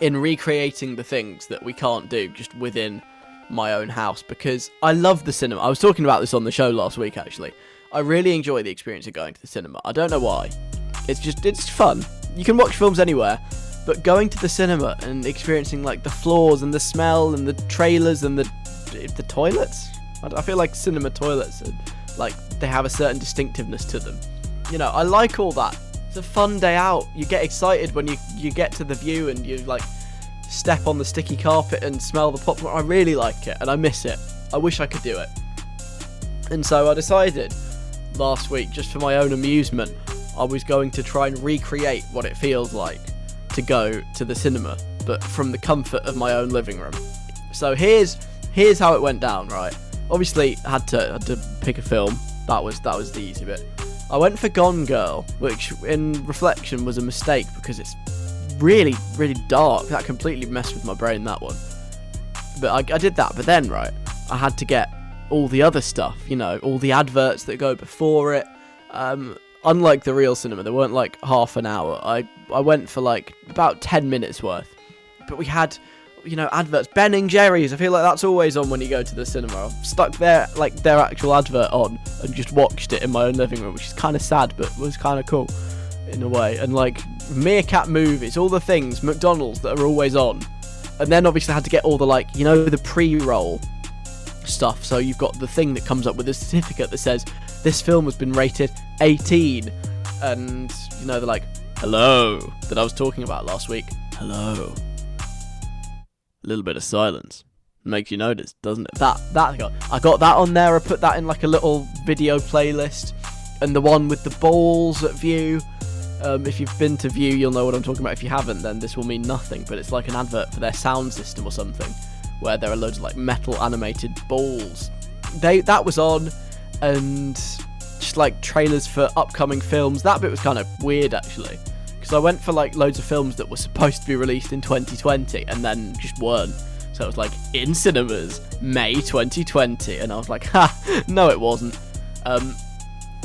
[0.00, 3.02] in recreating the things that we can't do just within
[3.50, 5.60] my own house because I love the cinema.
[5.60, 7.52] I was talking about this on the show last week actually.
[7.92, 9.80] I really enjoy the experience of going to the cinema.
[9.84, 10.50] I don't know why.
[11.08, 12.04] It's just it's fun.
[12.34, 13.38] You can watch films anywhere,
[13.84, 17.52] but going to the cinema and experiencing like the floors and the smell and the
[17.68, 18.50] trailers and the
[19.16, 19.88] the toilets.
[20.22, 21.74] I, feel like cinema toilets are
[22.18, 24.18] like they have a certain distinctiveness to them.
[24.70, 25.78] You know, I like all that.
[26.08, 27.06] It's a fun day out.
[27.14, 29.82] You get excited when you you get to the Vue and you like
[30.48, 32.76] step on the sticky carpet and smell the popcorn.
[32.76, 34.18] I really like it and I miss it.
[34.52, 35.28] I wish I could do it.
[36.50, 37.54] And so I decided
[38.16, 39.90] last week, just for my own amusement,
[40.36, 43.00] I was going to try and recreate what it feels like
[43.54, 46.92] to go to the cinema but from the comfort of my own living room.
[47.52, 48.18] So here's
[48.52, 49.76] here's how it went down, right?
[50.12, 52.16] Obviously, had to had to pick a film.
[52.46, 53.64] That was that was the easy bit.
[54.10, 57.96] I went for Gone Girl, which in reflection was a mistake because it's
[58.58, 59.88] really really dark.
[59.88, 61.24] That completely messed with my brain.
[61.24, 61.56] That one.
[62.60, 63.32] But I, I did that.
[63.34, 63.90] But then right,
[64.30, 64.92] I had to get
[65.30, 66.18] all the other stuff.
[66.28, 68.46] You know, all the adverts that go before it.
[68.90, 71.98] Um, unlike the real cinema, they weren't like half an hour.
[72.02, 74.68] I I went for like about ten minutes worth.
[75.28, 75.78] But we had,
[76.24, 76.88] you know, adverts.
[76.94, 77.72] Ben and Jerry's.
[77.72, 79.66] I feel like that's always on when you go to the cinema.
[79.66, 83.34] I've stuck their like their actual advert on and just watched it in my own
[83.34, 85.48] living room, which is kind of sad, but was kind of cool
[86.08, 86.56] in a way.
[86.58, 87.00] And like
[87.30, 90.40] Meerkat movies, all the things, McDonald's that are always on.
[91.00, 93.60] And then obviously I had to get all the like, you know, the pre-roll
[94.44, 94.84] stuff.
[94.84, 97.24] So you've got the thing that comes up with a certificate that says
[97.62, 98.70] this film has been rated
[99.00, 99.70] 18,
[100.22, 101.44] and you know they're like,
[101.78, 103.86] hello, that I was talking about last week.
[104.14, 104.74] Hello.
[106.44, 107.44] A little bit of silence
[107.84, 108.98] makes you notice, doesn't it?
[108.98, 110.76] That that I got I got that on there.
[110.76, 113.12] I put that in like a little video playlist,
[113.60, 115.60] and the one with the balls at Vue.
[116.22, 118.12] Um, if you've been to Vue, you'll know what I'm talking about.
[118.12, 119.64] If you haven't, then this will mean nothing.
[119.68, 121.92] But it's like an advert for their sound system or something,
[122.40, 124.90] where there are loads of like metal animated balls.
[125.36, 126.30] They that was on,
[126.80, 127.34] and
[128.00, 130.02] just like trailers for upcoming films.
[130.02, 131.58] That bit was kind of weird actually,
[132.02, 134.60] because I went for like loads of films that were supposed to be released in
[134.60, 136.52] 2020 and then just weren't.
[136.92, 141.38] So it was like in cinemas May 2020, and I was like, ha, no, it
[141.38, 141.78] wasn't.
[142.26, 142.56] Um,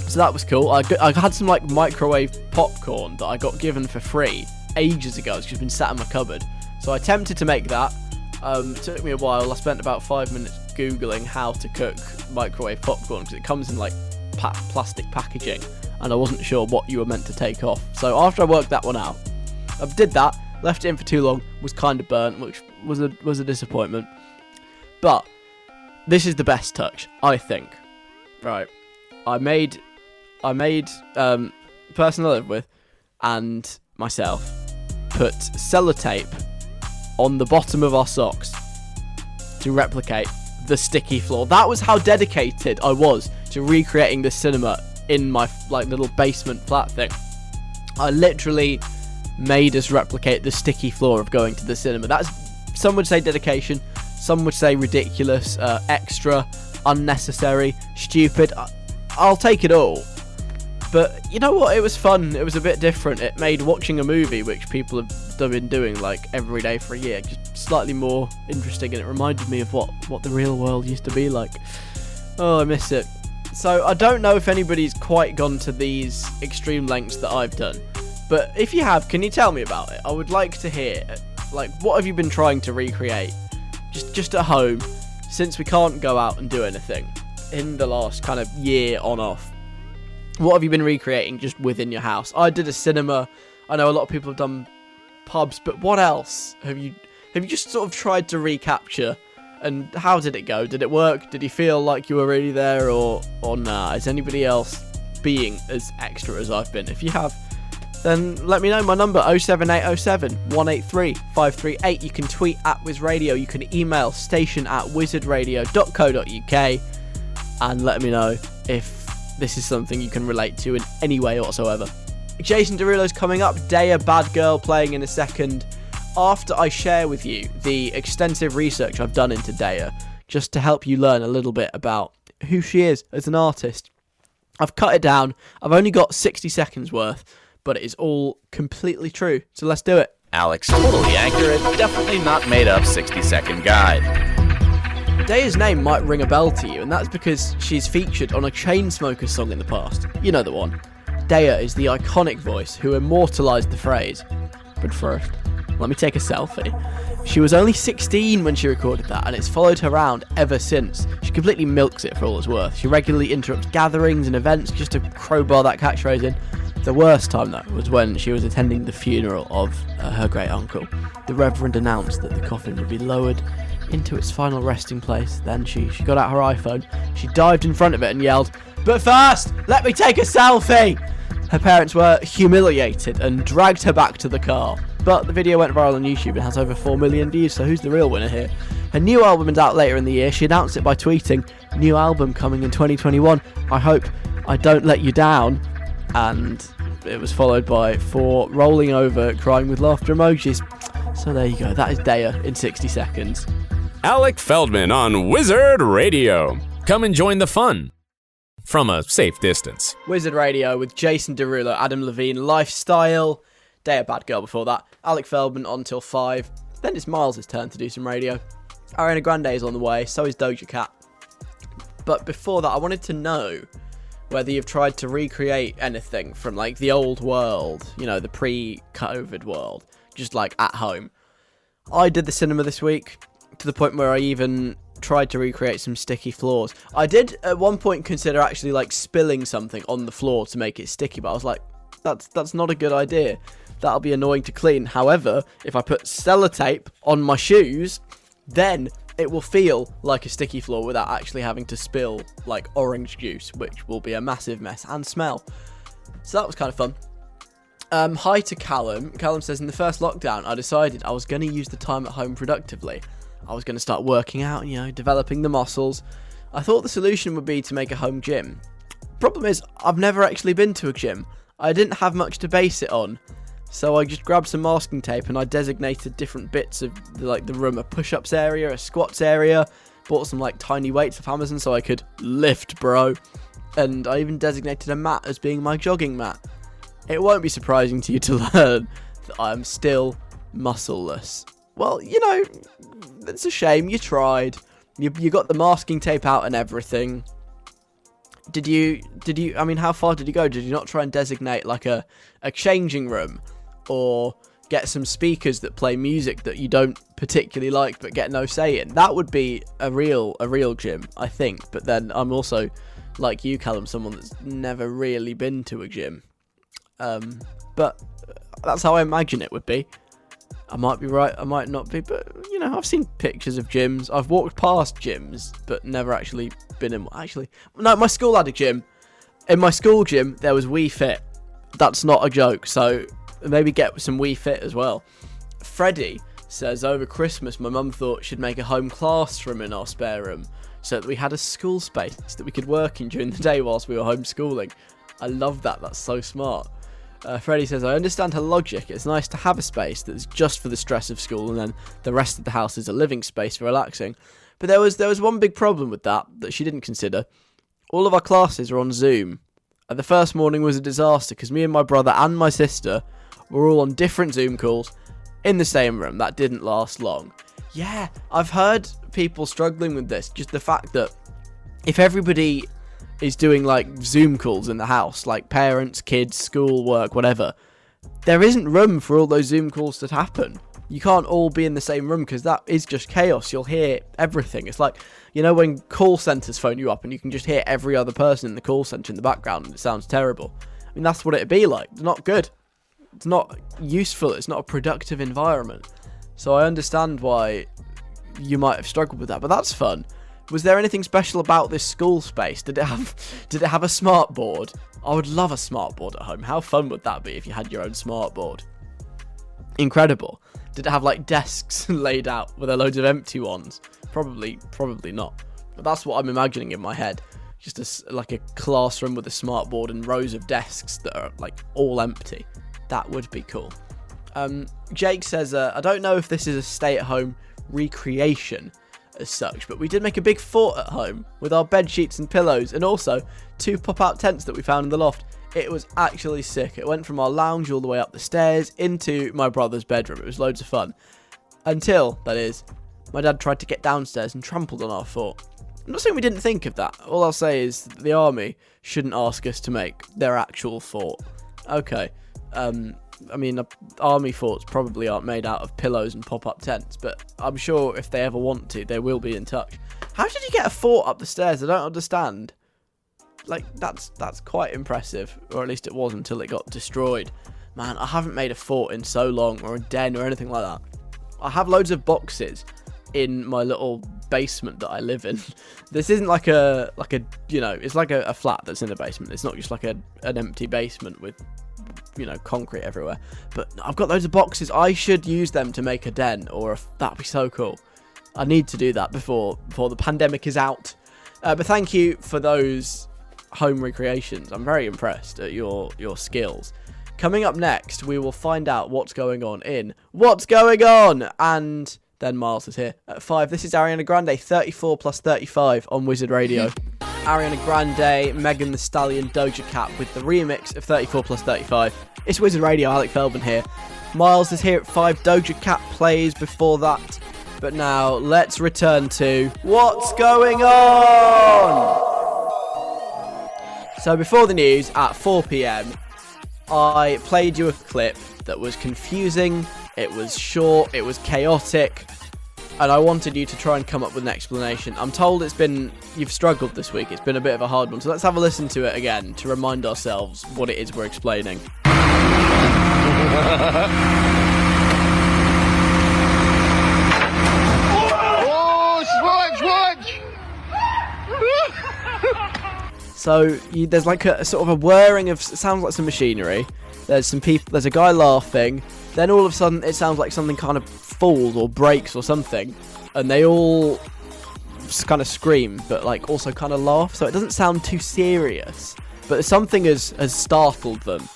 [0.07, 0.69] so that was cool.
[0.69, 5.35] I, I had some like microwave popcorn that I got given for free ages ago.
[5.37, 6.43] It's just been sat in my cupboard.
[6.79, 7.91] So I attempted to make that.
[8.43, 9.51] Um, it took me a while.
[9.51, 11.97] I spent about five minutes googling how to cook
[12.29, 13.93] microwave popcorn because it comes in like
[14.37, 15.61] pa- plastic packaging,
[16.01, 17.81] and I wasn't sure what you were meant to take off.
[17.95, 19.17] So after I worked that one out,
[19.81, 20.37] I did that.
[20.63, 21.41] Left it in for too long.
[21.61, 24.07] Was kind of burnt, which was a was a disappointment.
[25.01, 25.27] But
[26.07, 27.69] this is the best touch, I think.
[28.41, 28.67] Right,
[29.25, 29.81] I made
[30.43, 31.53] I made um,
[31.93, 32.67] person I live with
[33.21, 34.51] and myself
[35.09, 36.43] put sellotape
[37.17, 38.53] on the bottom of our socks
[39.61, 40.27] to replicate
[40.67, 41.45] the sticky floor.
[41.47, 46.59] That was how dedicated I was to recreating the cinema in my like little basement
[46.61, 47.09] flat thing.
[47.99, 48.79] I literally
[49.39, 52.07] made us replicate the sticky floor of going to the cinema.
[52.07, 52.29] That's
[52.75, 53.79] some would say dedication,
[54.17, 56.47] some would say ridiculous, uh, extra,
[56.85, 58.53] unnecessary, stupid.
[58.53, 58.69] I-
[59.17, 60.03] I'll take it all.
[60.91, 61.75] But you know what?
[61.75, 62.35] It was fun.
[62.35, 63.19] It was a bit different.
[63.21, 66.97] It made watching a movie, which people have been doing like every day for a
[66.97, 70.85] year, just slightly more interesting, and it reminded me of what what the real world
[70.85, 71.51] used to be like.
[72.39, 73.07] Oh, I miss it.
[73.57, 77.81] So I don't know if anybody's quite gone to these extreme lengths that I've done,
[78.29, 79.99] but if you have, can you tell me about it?
[80.05, 81.03] I would like to hear.
[81.51, 83.33] Like, what have you been trying to recreate,
[83.91, 84.79] just just at home,
[85.31, 87.11] since we can't go out and do anything
[87.51, 89.51] in the last kind of year on off?
[90.37, 92.33] What have you been recreating just within your house?
[92.37, 93.27] I did a cinema.
[93.71, 94.67] I know a lot of people have done
[95.25, 96.93] pubs, but what else have you
[97.33, 99.17] have you just sort of tried to recapture?
[99.61, 100.65] And how did it go?
[100.67, 101.29] Did it work?
[101.31, 103.93] Did you feel like you were really there, or or nah?
[103.93, 104.83] Is anybody else
[105.21, 106.87] being as extra as I've been?
[106.89, 107.33] If you have,
[108.03, 108.83] then let me know.
[108.83, 112.03] My number 07807 183 538.
[112.03, 113.39] You can tweet at WizRadio.
[113.39, 116.81] You can email station at wizardradio.co.uk
[117.59, 118.37] and let me know
[118.69, 119.07] if
[119.39, 121.87] this is something you can relate to in any way whatsoever.
[122.41, 125.65] Jason Derulo's coming up, Daya Bad Girl playing in a second.
[126.17, 129.93] After I share with you the extensive research I've done into Daya,
[130.27, 132.11] just to help you learn a little bit about
[132.49, 133.91] who she is as an artist.
[134.59, 135.35] I've cut it down.
[135.61, 137.23] I've only got 60 seconds worth,
[137.63, 139.41] but it is all completely true.
[139.53, 140.09] So let's do it.
[140.33, 144.01] Alec's, totally accurate, definitely not made up 60 second guide.
[145.27, 148.49] Daya's name might ring a bell to you, and that's because she's featured on a
[148.49, 150.07] Chainsmokers song in the past.
[150.23, 150.81] You know the one.
[151.27, 154.23] Daya is the iconic voice who immortalised the phrase.
[154.81, 155.31] But first,
[155.79, 156.73] let me take a selfie.
[157.25, 161.07] She was only 16 when she recorded that, and it's followed her around ever since.
[161.21, 162.75] She completely milks it for all it's worth.
[162.75, 166.35] She regularly interrupts gatherings and events just to crowbar that catchphrase in.
[166.83, 170.49] The worst time, though, was when she was attending the funeral of uh, her great
[170.49, 170.87] uncle.
[171.27, 173.41] The Reverend announced that the coffin would be lowered
[173.91, 175.41] into its final resting place.
[175.43, 178.51] Then she, she got out her iPhone, she dived in front of it and yelled,
[178.87, 180.97] But first, let me take a selfie!
[181.49, 184.77] Her parents were humiliated and dragged her back to the car.
[185.03, 187.81] But the video went viral on YouTube and has over 4 million views, so who's
[187.81, 188.49] the real winner here?
[188.93, 190.31] Her new album is out later in the year.
[190.31, 193.41] She announced it by tweeting, New album coming in 2021.
[193.69, 194.05] I hope
[194.47, 195.59] I don't let you down.
[196.15, 196.65] And
[197.05, 200.63] it was followed by four rolling over, crying with laughter emojis.
[201.13, 201.73] So there you go.
[201.73, 203.47] That is Daya in 60 seconds.
[204.05, 206.57] Alec Feldman on Wizard Radio.
[206.85, 207.91] Come and join the fun
[208.67, 209.95] from a safe distance.
[210.09, 213.41] Wizard Radio with Jason Derulo, Adam Levine, Lifestyle,
[213.85, 216.51] Daya Bad Girl before that, Alec Feldman on till 5.
[216.81, 218.37] Then it's Miles' turn to do some radio.
[218.99, 220.91] Ariana Grande is on the way, so is Doja Cat.
[222.03, 223.61] But before that, I wanted to know
[224.31, 228.81] whether you've tried to recreate anything from like the old world, you know, the pre
[228.93, 231.09] COVID world, just like at home.
[231.93, 233.17] I did the cinema this week
[233.59, 236.73] to the point where I even tried to recreate some sticky floors.
[236.95, 240.79] I did at one point consider actually like spilling something on the floor to make
[240.79, 241.61] it sticky, but I was like,
[242.03, 243.37] that's that's not a good idea.
[243.79, 244.85] That'll be annoying to clean.
[244.85, 247.99] However, if I put sellotape on my shoes,
[248.47, 253.17] then it will feel like a sticky floor without actually having to spill like orange
[253.17, 255.43] juice, which will be a massive mess and smell.
[256.23, 256.93] So that was kind of fun.
[257.91, 259.11] Um, hi to Callum.
[259.11, 262.05] Callum says, in the first lockdown, I decided I was going to use the time
[262.05, 263.01] at home productively.
[263.47, 266.03] I was going to start working out, and you know, developing the muscles.
[266.53, 268.59] I thought the solution would be to make a home gym.
[269.19, 271.25] Problem is, I've never actually been to a gym.
[271.59, 273.19] I didn't have much to base it on.
[273.69, 277.53] So I just grabbed some masking tape and I designated different bits of like the
[277.53, 279.65] room, a push-ups area, a squats area.
[280.07, 283.13] Bought some like tiny weights off Amazon so I could lift, bro.
[283.75, 286.39] And I even designated a mat as being my jogging mat.
[287.09, 288.87] It won't be surprising to you to learn
[289.27, 290.15] that I'm still
[290.53, 291.45] muscleless.
[291.75, 292.43] Well, you know,
[293.29, 293.89] it's a shame.
[293.89, 294.57] You tried.
[294.97, 297.23] You, you got the masking tape out and everything.
[298.51, 299.01] Did you?
[299.25, 299.55] Did you?
[299.57, 300.47] I mean, how far did you go?
[300.47, 302.05] Did you not try and designate like a
[302.43, 303.41] a changing room,
[303.89, 304.33] or
[304.69, 308.79] get some speakers that play music that you don't particularly like but get no say
[308.79, 308.87] in?
[308.89, 311.69] That would be a real a real gym, I think.
[311.71, 312.69] But then I'm also
[313.19, 316.23] like you, Callum, someone that's never really been to a gym.
[316.99, 317.39] Um,
[317.75, 318.01] but
[318.63, 319.85] that's how I imagine it would be.
[320.69, 323.69] I might be right, I might not be, but you know, I've seen pictures of
[323.69, 324.09] gyms.
[324.13, 327.07] I've walked past gyms, but never actually been in.
[327.15, 328.83] Actually, no, my school had a gym.
[329.47, 331.21] In my school gym, there was Wii Fit.
[331.77, 332.65] That's not a joke.
[332.67, 333.05] So
[333.41, 335.03] maybe get some Wii Fit as well.
[335.63, 340.25] Freddie says over Christmas, my mum thought she'd make a home classroom in our spare
[340.25, 340.45] room
[340.81, 343.61] so that we had a school space that we could work in during the day
[343.61, 344.71] whilst we were homeschooling.
[345.21, 345.81] I love that.
[345.81, 346.67] That's so smart.
[347.25, 348.89] Uh, Freddie says, I understand her logic.
[348.89, 351.73] It's nice to have a space that's just for the stress of school, and then
[352.03, 354.15] the rest of the house is a living space for relaxing.
[354.59, 357.25] But there was there was one big problem with that that she didn't consider.
[357.91, 359.39] All of our classes are on Zoom.
[359.89, 363.01] And the first morning was a disaster because me and my brother and my sister
[363.49, 364.91] were all on different Zoom calls
[365.45, 366.17] in the same room.
[366.17, 367.31] That didn't last long.
[367.73, 370.29] Yeah, I've heard people struggling with this.
[370.29, 371.15] Just the fact that
[371.85, 372.65] if everybody
[373.21, 377.53] is doing like Zoom calls in the house, like parents, kids, school, work, whatever,
[378.25, 380.59] there isn't room for all those Zoom calls to happen.
[380.89, 383.51] You can't all be in the same room because that is just chaos.
[383.51, 384.67] You'll hear everything.
[384.67, 384.97] It's like,
[385.33, 388.13] you know, when call centers phone you up and you can just hear every other
[388.13, 390.53] person in the call center in the background and it sounds terrible.
[390.61, 391.89] I mean, that's what it'd be like.
[391.91, 392.49] It's not good.
[393.15, 394.33] It's not useful.
[394.33, 395.87] It's not a productive environment.
[396.37, 397.65] So I understand why
[398.39, 400.05] you might have struggled with that, but that's fun.
[400.49, 402.61] Was there anything special about this school space?
[402.61, 403.15] Did it have
[403.49, 404.71] did it have a smart board?
[405.05, 406.41] I would love a smart board at home.
[406.41, 408.63] How fun would that be if you had your own smart board?
[409.77, 410.41] Incredible.
[410.73, 413.81] Did it have like desks laid out with a loads of empty ones?
[414.11, 415.43] Probably probably not.
[415.75, 417.21] But that's what I'm imagining in my head.
[417.59, 421.31] Just a like a classroom with a smart board and rows of desks that are
[421.39, 422.45] like all empty.
[422.87, 423.71] That would be cool.
[424.35, 427.35] Um, Jake says, uh, I don't know if this is a stay-at-home
[427.71, 428.71] recreation
[429.19, 432.19] as such, but we did make a big fort at home with our bed sheets
[432.19, 433.21] and pillows, and also
[433.57, 435.25] two pop-out tents that we found in the loft.
[435.55, 436.77] It was actually sick.
[436.77, 440.19] It went from our lounge all the way up the stairs into my brother's bedroom.
[440.19, 440.93] It was loads of fun.
[441.65, 442.63] Until, that is,
[443.13, 445.41] my dad tried to get downstairs and trampled on our fort.
[445.85, 446.99] I'm not saying we didn't think of that.
[447.07, 451.21] All I'll say is the army shouldn't ask us to make their actual fort.
[451.69, 452.09] Okay.
[452.53, 452.95] Um,
[453.31, 453.59] I mean,
[453.99, 458.09] army forts probably aren't made out of pillows and pop-up tents, but I'm sure if
[458.09, 459.75] they ever want to, they will be in touch.
[460.13, 461.63] How did you get a fort up the stairs?
[461.63, 462.53] I don't understand.
[463.45, 467.31] Like that's that's quite impressive, or at least it was until it got destroyed.
[467.75, 470.63] Man, I haven't made a fort in so long, or a den, or anything like
[470.63, 470.81] that.
[471.41, 472.65] I have loads of boxes
[473.13, 475.39] in my little basement that I live in.
[475.91, 478.91] this isn't like a like a you know, it's like a, a flat that's in
[478.91, 479.31] a basement.
[479.31, 481.35] It's not just like a an empty basement with
[482.17, 483.17] you know concrete everywhere.
[483.55, 484.71] But I've got loads of boxes.
[484.71, 487.79] I should use them to make a den, or that'd be so cool.
[488.35, 490.95] I need to do that before before the pandemic is out.
[491.43, 493.07] Uh, but thank you for those
[493.53, 494.51] home recreations.
[494.51, 496.73] I'm very impressed at your your skills.
[497.17, 501.27] Coming up next, we will find out what's going on in What's Going On?
[501.39, 503.49] And then Miles is here at 5.
[503.49, 506.69] This is Ariana Grande, 34 plus 35 on Wizard Radio.
[507.01, 511.93] Ariana Grande, Megan Thee Stallion, Doja Cat with the remix of 34 plus 35.
[512.25, 513.63] It's Wizard Radio, Alec Feldman here.
[514.13, 515.19] Miles is here at 5.
[515.23, 517.19] Doja Cat plays before that.
[517.59, 522.03] But now, let's return to What's Going On?
[524.01, 525.91] So before the news at 4 pm,
[526.69, 528.15] I played you a clip
[528.45, 529.65] that was confusing,
[529.97, 532.05] it was short, it was chaotic,
[532.79, 534.95] and I wanted you to try and come up with an explanation.
[534.97, 537.91] I'm told it's been, you've struggled this week, it's been a bit of a hard
[537.91, 540.93] one, so let's have a listen to it again to remind ourselves what it is
[540.93, 541.59] we're explaining.
[541.85, 541.93] Oh!
[553.15, 556.65] So you, there's like a, a sort of a whirring of sounds like some machinery.
[557.07, 557.71] There's some people.
[557.71, 558.81] There's a guy laughing.
[559.17, 562.21] Then all of a sudden it sounds like something kind of falls or breaks or
[562.21, 562.75] something,
[563.15, 563.99] and they all
[565.07, 567.15] kind of scream, but like also kind of laugh.
[567.15, 568.95] So it doesn't sound too serious.
[569.27, 571.27] But something has has startled them.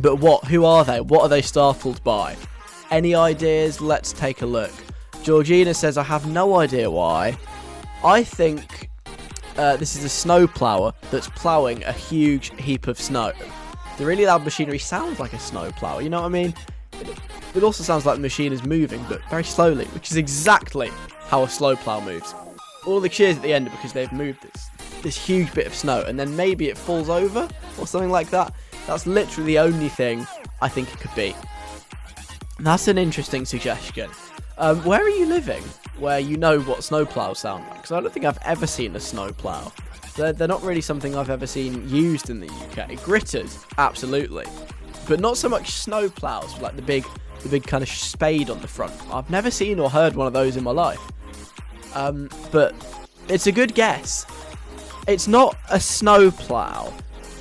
[0.00, 0.46] But what?
[0.46, 1.02] Who are they?
[1.02, 2.38] What are they startled by?
[2.90, 3.82] Any ideas?
[3.82, 4.72] Let's take a look.
[5.22, 7.36] Georgina says, I have no idea why.
[8.02, 8.88] I think
[9.58, 13.32] uh, this is a snow plower that's ploughing a huge heap of snow.
[13.98, 16.54] The really loud machinery sounds like a snowplow, you know what I mean?
[17.54, 20.90] It, also sounds like the machine is moving, but very slowly, which is exactly
[21.26, 22.34] how a slow plow moves.
[22.86, 24.68] All the cheers at the end are because they've moved this,
[25.02, 28.54] this huge bit of snow, and then maybe it falls over or something like that.
[28.86, 30.26] That's literally the only thing
[30.60, 31.34] I think it could be.
[32.58, 34.10] That's an interesting suggestion.
[34.58, 35.62] Um, where are you living?
[35.98, 37.76] Where you know what snowplows sound like?
[37.76, 39.72] Because I don't think I've ever seen a snowplow.
[40.16, 42.90] They're, they're not really something I've ever seen used in the UK.
[43.00, 44.46] Gritters, absolutely,
[45.08, 47.04] but not so much snowplows like the big,
[47.42, 48.94] the big kind of spade on the front.
[49.12, 51.00] I've never seen or heard one of those in my life.
[51.94, 52.74] Um, but
[53.28, 54.26] it's a good guess.
[55.08, 56.92] It's not a snow plow,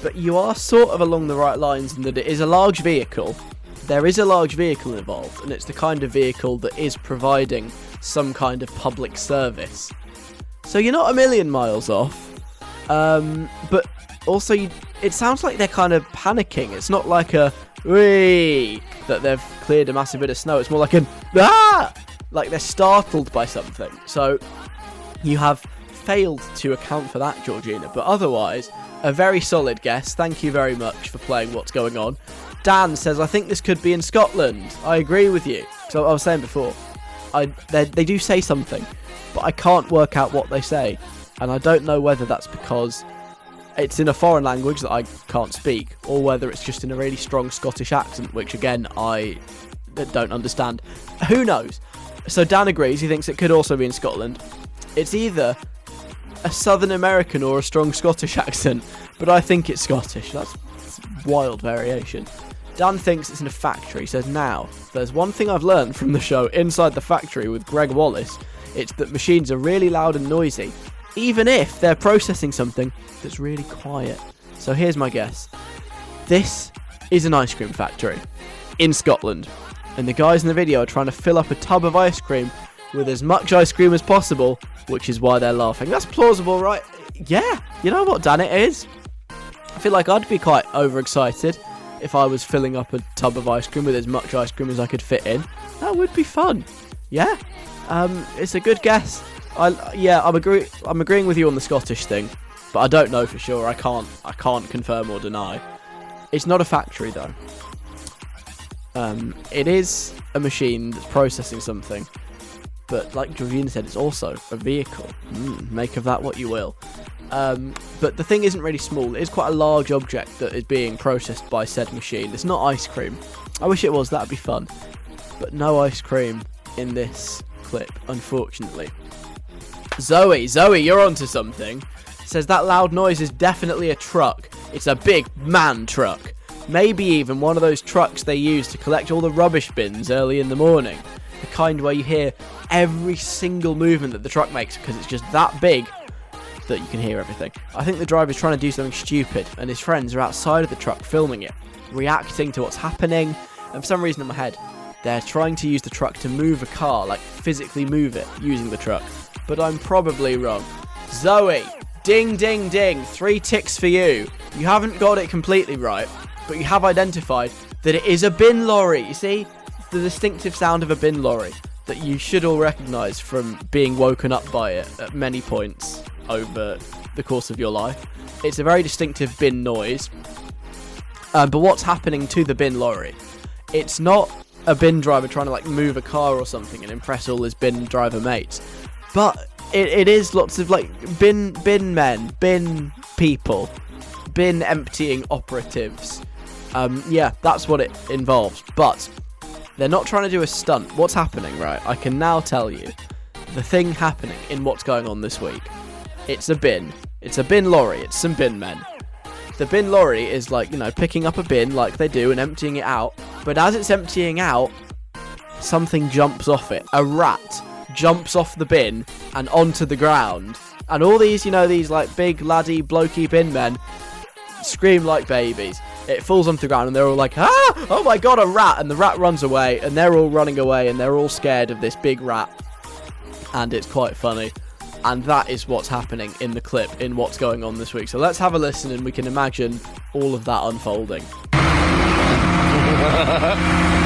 [0.01, 2.82] but you are sort of along the right lines in that it is a large
[2.82, 3.36] vehicle
[3.91, 7.69] there is a large vehicle involved, and it's the kind of vehicle that is providing
[7.99, 9.91] some kind of public service.
[10.63, 12.31] So you're not a million miles off,
[12.92, 13.86] um, but
[14.28, 14.70] also you,
[15.02, 16.74] it sounds like they're kind of panicking.
[16.74, 17.54] It's not like a
[17.86, 20.60] wee that they've cleared a massive bit of snow.
[20.60, 21.94] It's more like an ah,
[22.32, 23.92] like they're startled by something.
[24.06, 24.38] So
[25.24, 27.89] you have failed to account for that, Georgina.
[27.94, 28.70] But otherwise,
[29.04, 30.14] a very solid guess.
[30.14, 32.18] Thank you very much for playing What's Going On.
[32.64, 34.76] Dan says, I think this could be in Scotland.
[34.84, 35.66] I agree with you.
[35.89, 36.74] So I was saying before,
[37.34, 38.86] I they, they do say something,
[39.34, 40.98] but I can't work out what they say.
[41.42, 43.04] And I don't know whether that's because
[43.76, 46.96] it's in a foreign language that I can't speak, or whether it's just in a
[46.96, 49.39] really strong Scottish accent, which again, I
[49.96, 50.84] don't understand.
[51.28, 51.82] Who knows?
[52.28, 54.42] So Dan agrees, he thinks it could also be in Scotland.
[54.96, 55.58] It's either
[56.44, 58.84] a Southern American or a strong Scottish accent,
[59.18, 60.32] but I think it's Scottish.
[60.32, 60.56] That's
[61.26, 62.28] wild variation.
[62.76, 64.06] Dan thinks it's in a factory.
[64.06, 67.89] Says, Now, there's one thing I've learned from the show Inside the Factory with Gregg
[67.89, 68.38] Wallace
[68.76, 70.72] it's that machines are really loud and noisy,
[71.16, 72.91] even if they're processing something
[73.22, 74.20] that's really quiet.
[74.57, 75.49] So here's my guess
[76.28, 76.72] this
[77.09, 78.18] is an ice cream factory
[78.80, 79.47] in Scotland,
[79.97, 82.22] and the guys in the video are trying to fill up a tub of ice
[82.22, 82.49] cream
[82.93, 85.89] with as much ice cream as possible, which is why they're laughing.
[85.89, 86.82] That's plausible, right?
[87.28, 88.88] Yeah, you know what, Dan, it is.
[89.30, 91.57] I feel like I'd be quite overexcited
[92.01, 94.70] if I was filling up a tub of ice cream with as much ice cream
[94.70, 95.43] as I could fit in.
[95.80, 96.66] That would be fun.
[97.09, 97.38] Yeah,
[97.89, 99.24] um, it's a good guess.
[99.58, 100.68] I yeah, I'm agree.
[100.86, 102.30] I'm agreeing with you on the Scottish thing,
[102.74, 103.68] but I don't know for sure.
[103.68, 104.08] I can't.
[104.24, 105.60] I can't confirm or deny.
[106.32, 107.34] It's not a factory though.
[108.95, 112.08] Um, it is a machine that's processing something,
[112.88, 115.10] but like Georgina said, it's also a vehicle.
[115.34, 116.76] Mm, make of that what you will.
[117.32, 119.16] Um, but the thing isn't really small.
[119.16, 122.34] It is quite a large object that is being processed by said machine.
[122.34, 123.18] It's not ice cream.
[123.62, 124.10] I wish it was.
[124.10, 124.68] That'd be fun.
[125.39, 126.41] But no ice cream
[126.78, 128.89] in this clip, unfortunately.
[130.02, 131.82] Zoe, Zoe, you're onto something.
[132.26, 134.49] Says that loud noise is definitely a truck.
[134.74, 136.34] It's a big man truck.
[136.68, 140.39] Maybe even one of those trucks they use to collect all the rubbish bins early
[140.39, 140.97] in the morning.
[141.41, 142.34] The kind where you hear
[142.72, 145.88] every single movement that the truck makes because it's just that big
[146.68, 147.52] that you can hear everything.
[147.76, 150.70] I think the driver's trying to do something stupid, and his friends are outside of
[150.70, 151.52] the truck filming it,
[151.91, 153.36] reacting to what's happening,
[153.74, 154.58] and for some reason in my head,
[155.04, 158.70] they're trying to use the truck to move a car, like physically move it using
[158.70, 159.04] the truck.
[159.52, 160.64] But I'm probably wrong.
[161.10, 161.66] Zoe,
[162.06, 164.32] ding ding ding, three ticks for you.
[164.56, 166.08] You haven't got it completely right,
[166.47, 167.52] but you have identified
[167.84, 169.02] that it is a bin lorry.
[169.02, 169.45] You see,
[169.91, 171.52] the distinctive sound of a bin lorry
[171.86, 176.78] that you should all recognise from being woken up by it at many points over
[177.18, 178.06] the course of your life.
[178.45, 180.10] It's a very distinctive bin noise.
[181.34, 183.14] Um, but what's happening to the bin lorry?
[183.74, 184.32] It's not
[184.68, 187.54] a bin driver trying to like move a car or something and impress all his
[187.54, 188.62] bin driver mates,
[189.14, 190.89] but it, it is lots of like
[191.20, 193.70] bin bin men, bin people,
[194.34, 196.22] bin emptying operatives.
[196.74, 198.64] Um, yeah, that's what it involves.
[198.76, 199.09] But
[199.78, 200.95] they're not trying to do a stunt.
[200.97, 201.86] What's happening, right?
[201.86, 202.88] I can now tell you
[203.53, 205.64] the thing happening in what's going on this week.
[206.28, 206.93] It's a bin.
[207.22, 207.99] It's a bin lorry.
[207.99, 208.80] It's some bin men.
[209.57, 212.39] The bin lorry is like, you know, picking up a bin like they do and
[212.39, 213.14] emptying it out.
[213.43, 214.72] But as it's emptying out,
[215.59, 216.86] something jumps off it.
[216.93, 217.62] A rat
[217.96, 220.58] jumps off the bin and onto the ground.
[220.89, 223.78] And all these, you know, these like big laddie blokey bin men
[224.64, 225.80] scream like babies.
[226.08, 228.80] It falls onto the ground and they're all like, ah, oh my god, a rat.
[228.80, 231.82] And the rat runs away and they're all running away and they're all scared of
[231.82, 232.50] this big rat.
[233.54, 234.52] And it's quite funny.
[235.04, 238.08] And that is what's happening in the clip, in what's going on this week.
[238.08, 239.80] So let's have a listen and we can imagine
[240.14, 241.24] all of that unfolding.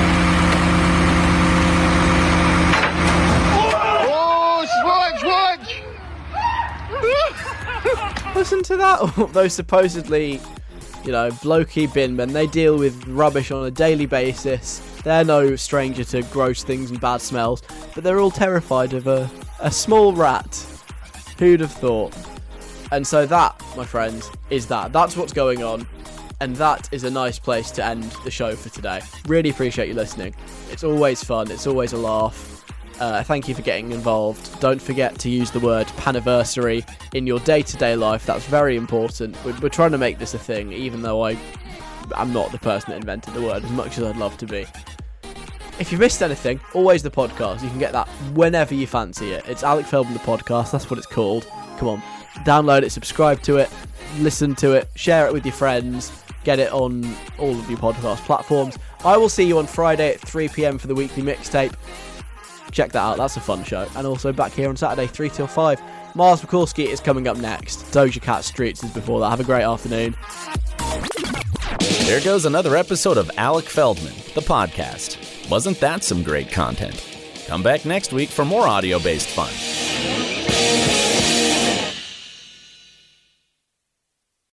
[4.65, 5.23] Watch, watch,
[8.03, 8.21] watch!
[8.35, 9.29] Listen to that.
[9.33, 10.41] Those supposedly,
[11.05, 14.79] you know, blokey bin men, they deal with rubbish on a daily basis.
[15.03, 17.63] They're no stranger to gross things and bad smells,
[17.93, 19.31] but they're all terrified of a,
[19.61, 20.53] a small rat.
[21.39, 22.13] Who'd have thought?
[22.91, 24.91] And so that, my friends, is that.
[24.91, 25.87] That's what's going on.
[26.41, 29.01] And that is a nice place to end the show for today.
[29.27, 30.35] Really appreciate you listening.
[30.71, 32.54] It's always fun, it's always a laugh.
[32.99, 34.59] Uh, thank you for getting involved.
[34.59, 38.25] Don't forget to use the word paniversary in your day to day life.
[38.25, 39.37] That's very important.
[39.43, 41.37] We're, we're trying to make this a thing, even though I,
[42.15, 44.65] I'm not the person that invented the word as much as I'd love to be.
[45.77, 47.61] If you missed anything, always the podcast.
[47.61, 49.45] You can get that whenever you fancy it.
[49.45, 50.71] It's Alec Feldman the podcast.
[50.71, 51.45] That's what it's called.
[51.77, 52.03] Come on,
[52.45, 53.69] download it, subscribe to it,
[54.19, 56.13] listen to it, share it with your friends.
[56.45, 57.03] Get it on
[57.39, 58.77] all of your podcast platforms.
[59.03, 61.73] I will see you on Friday at 3 pm for the weekly mixtape.
[62.75, 63.15] Check that out.
[63.15, 63.87] That's a fun show.
[63.95, 65.81] And also back here on Saturday, 3 till 5.
[66.13, 67.85] Mars Mikulski is coming up next.
[67.85, 69.29] Doja Cat Streets is before that.
[69.29, 70.13] Have a great afternoon.
[72.05, 75.49] There goes another episode of Alec Feldman, the podcast.
[75.49, 77.01] Wasn't that some great content?
[77.47, 81.04] Come back next week for more audio based fun.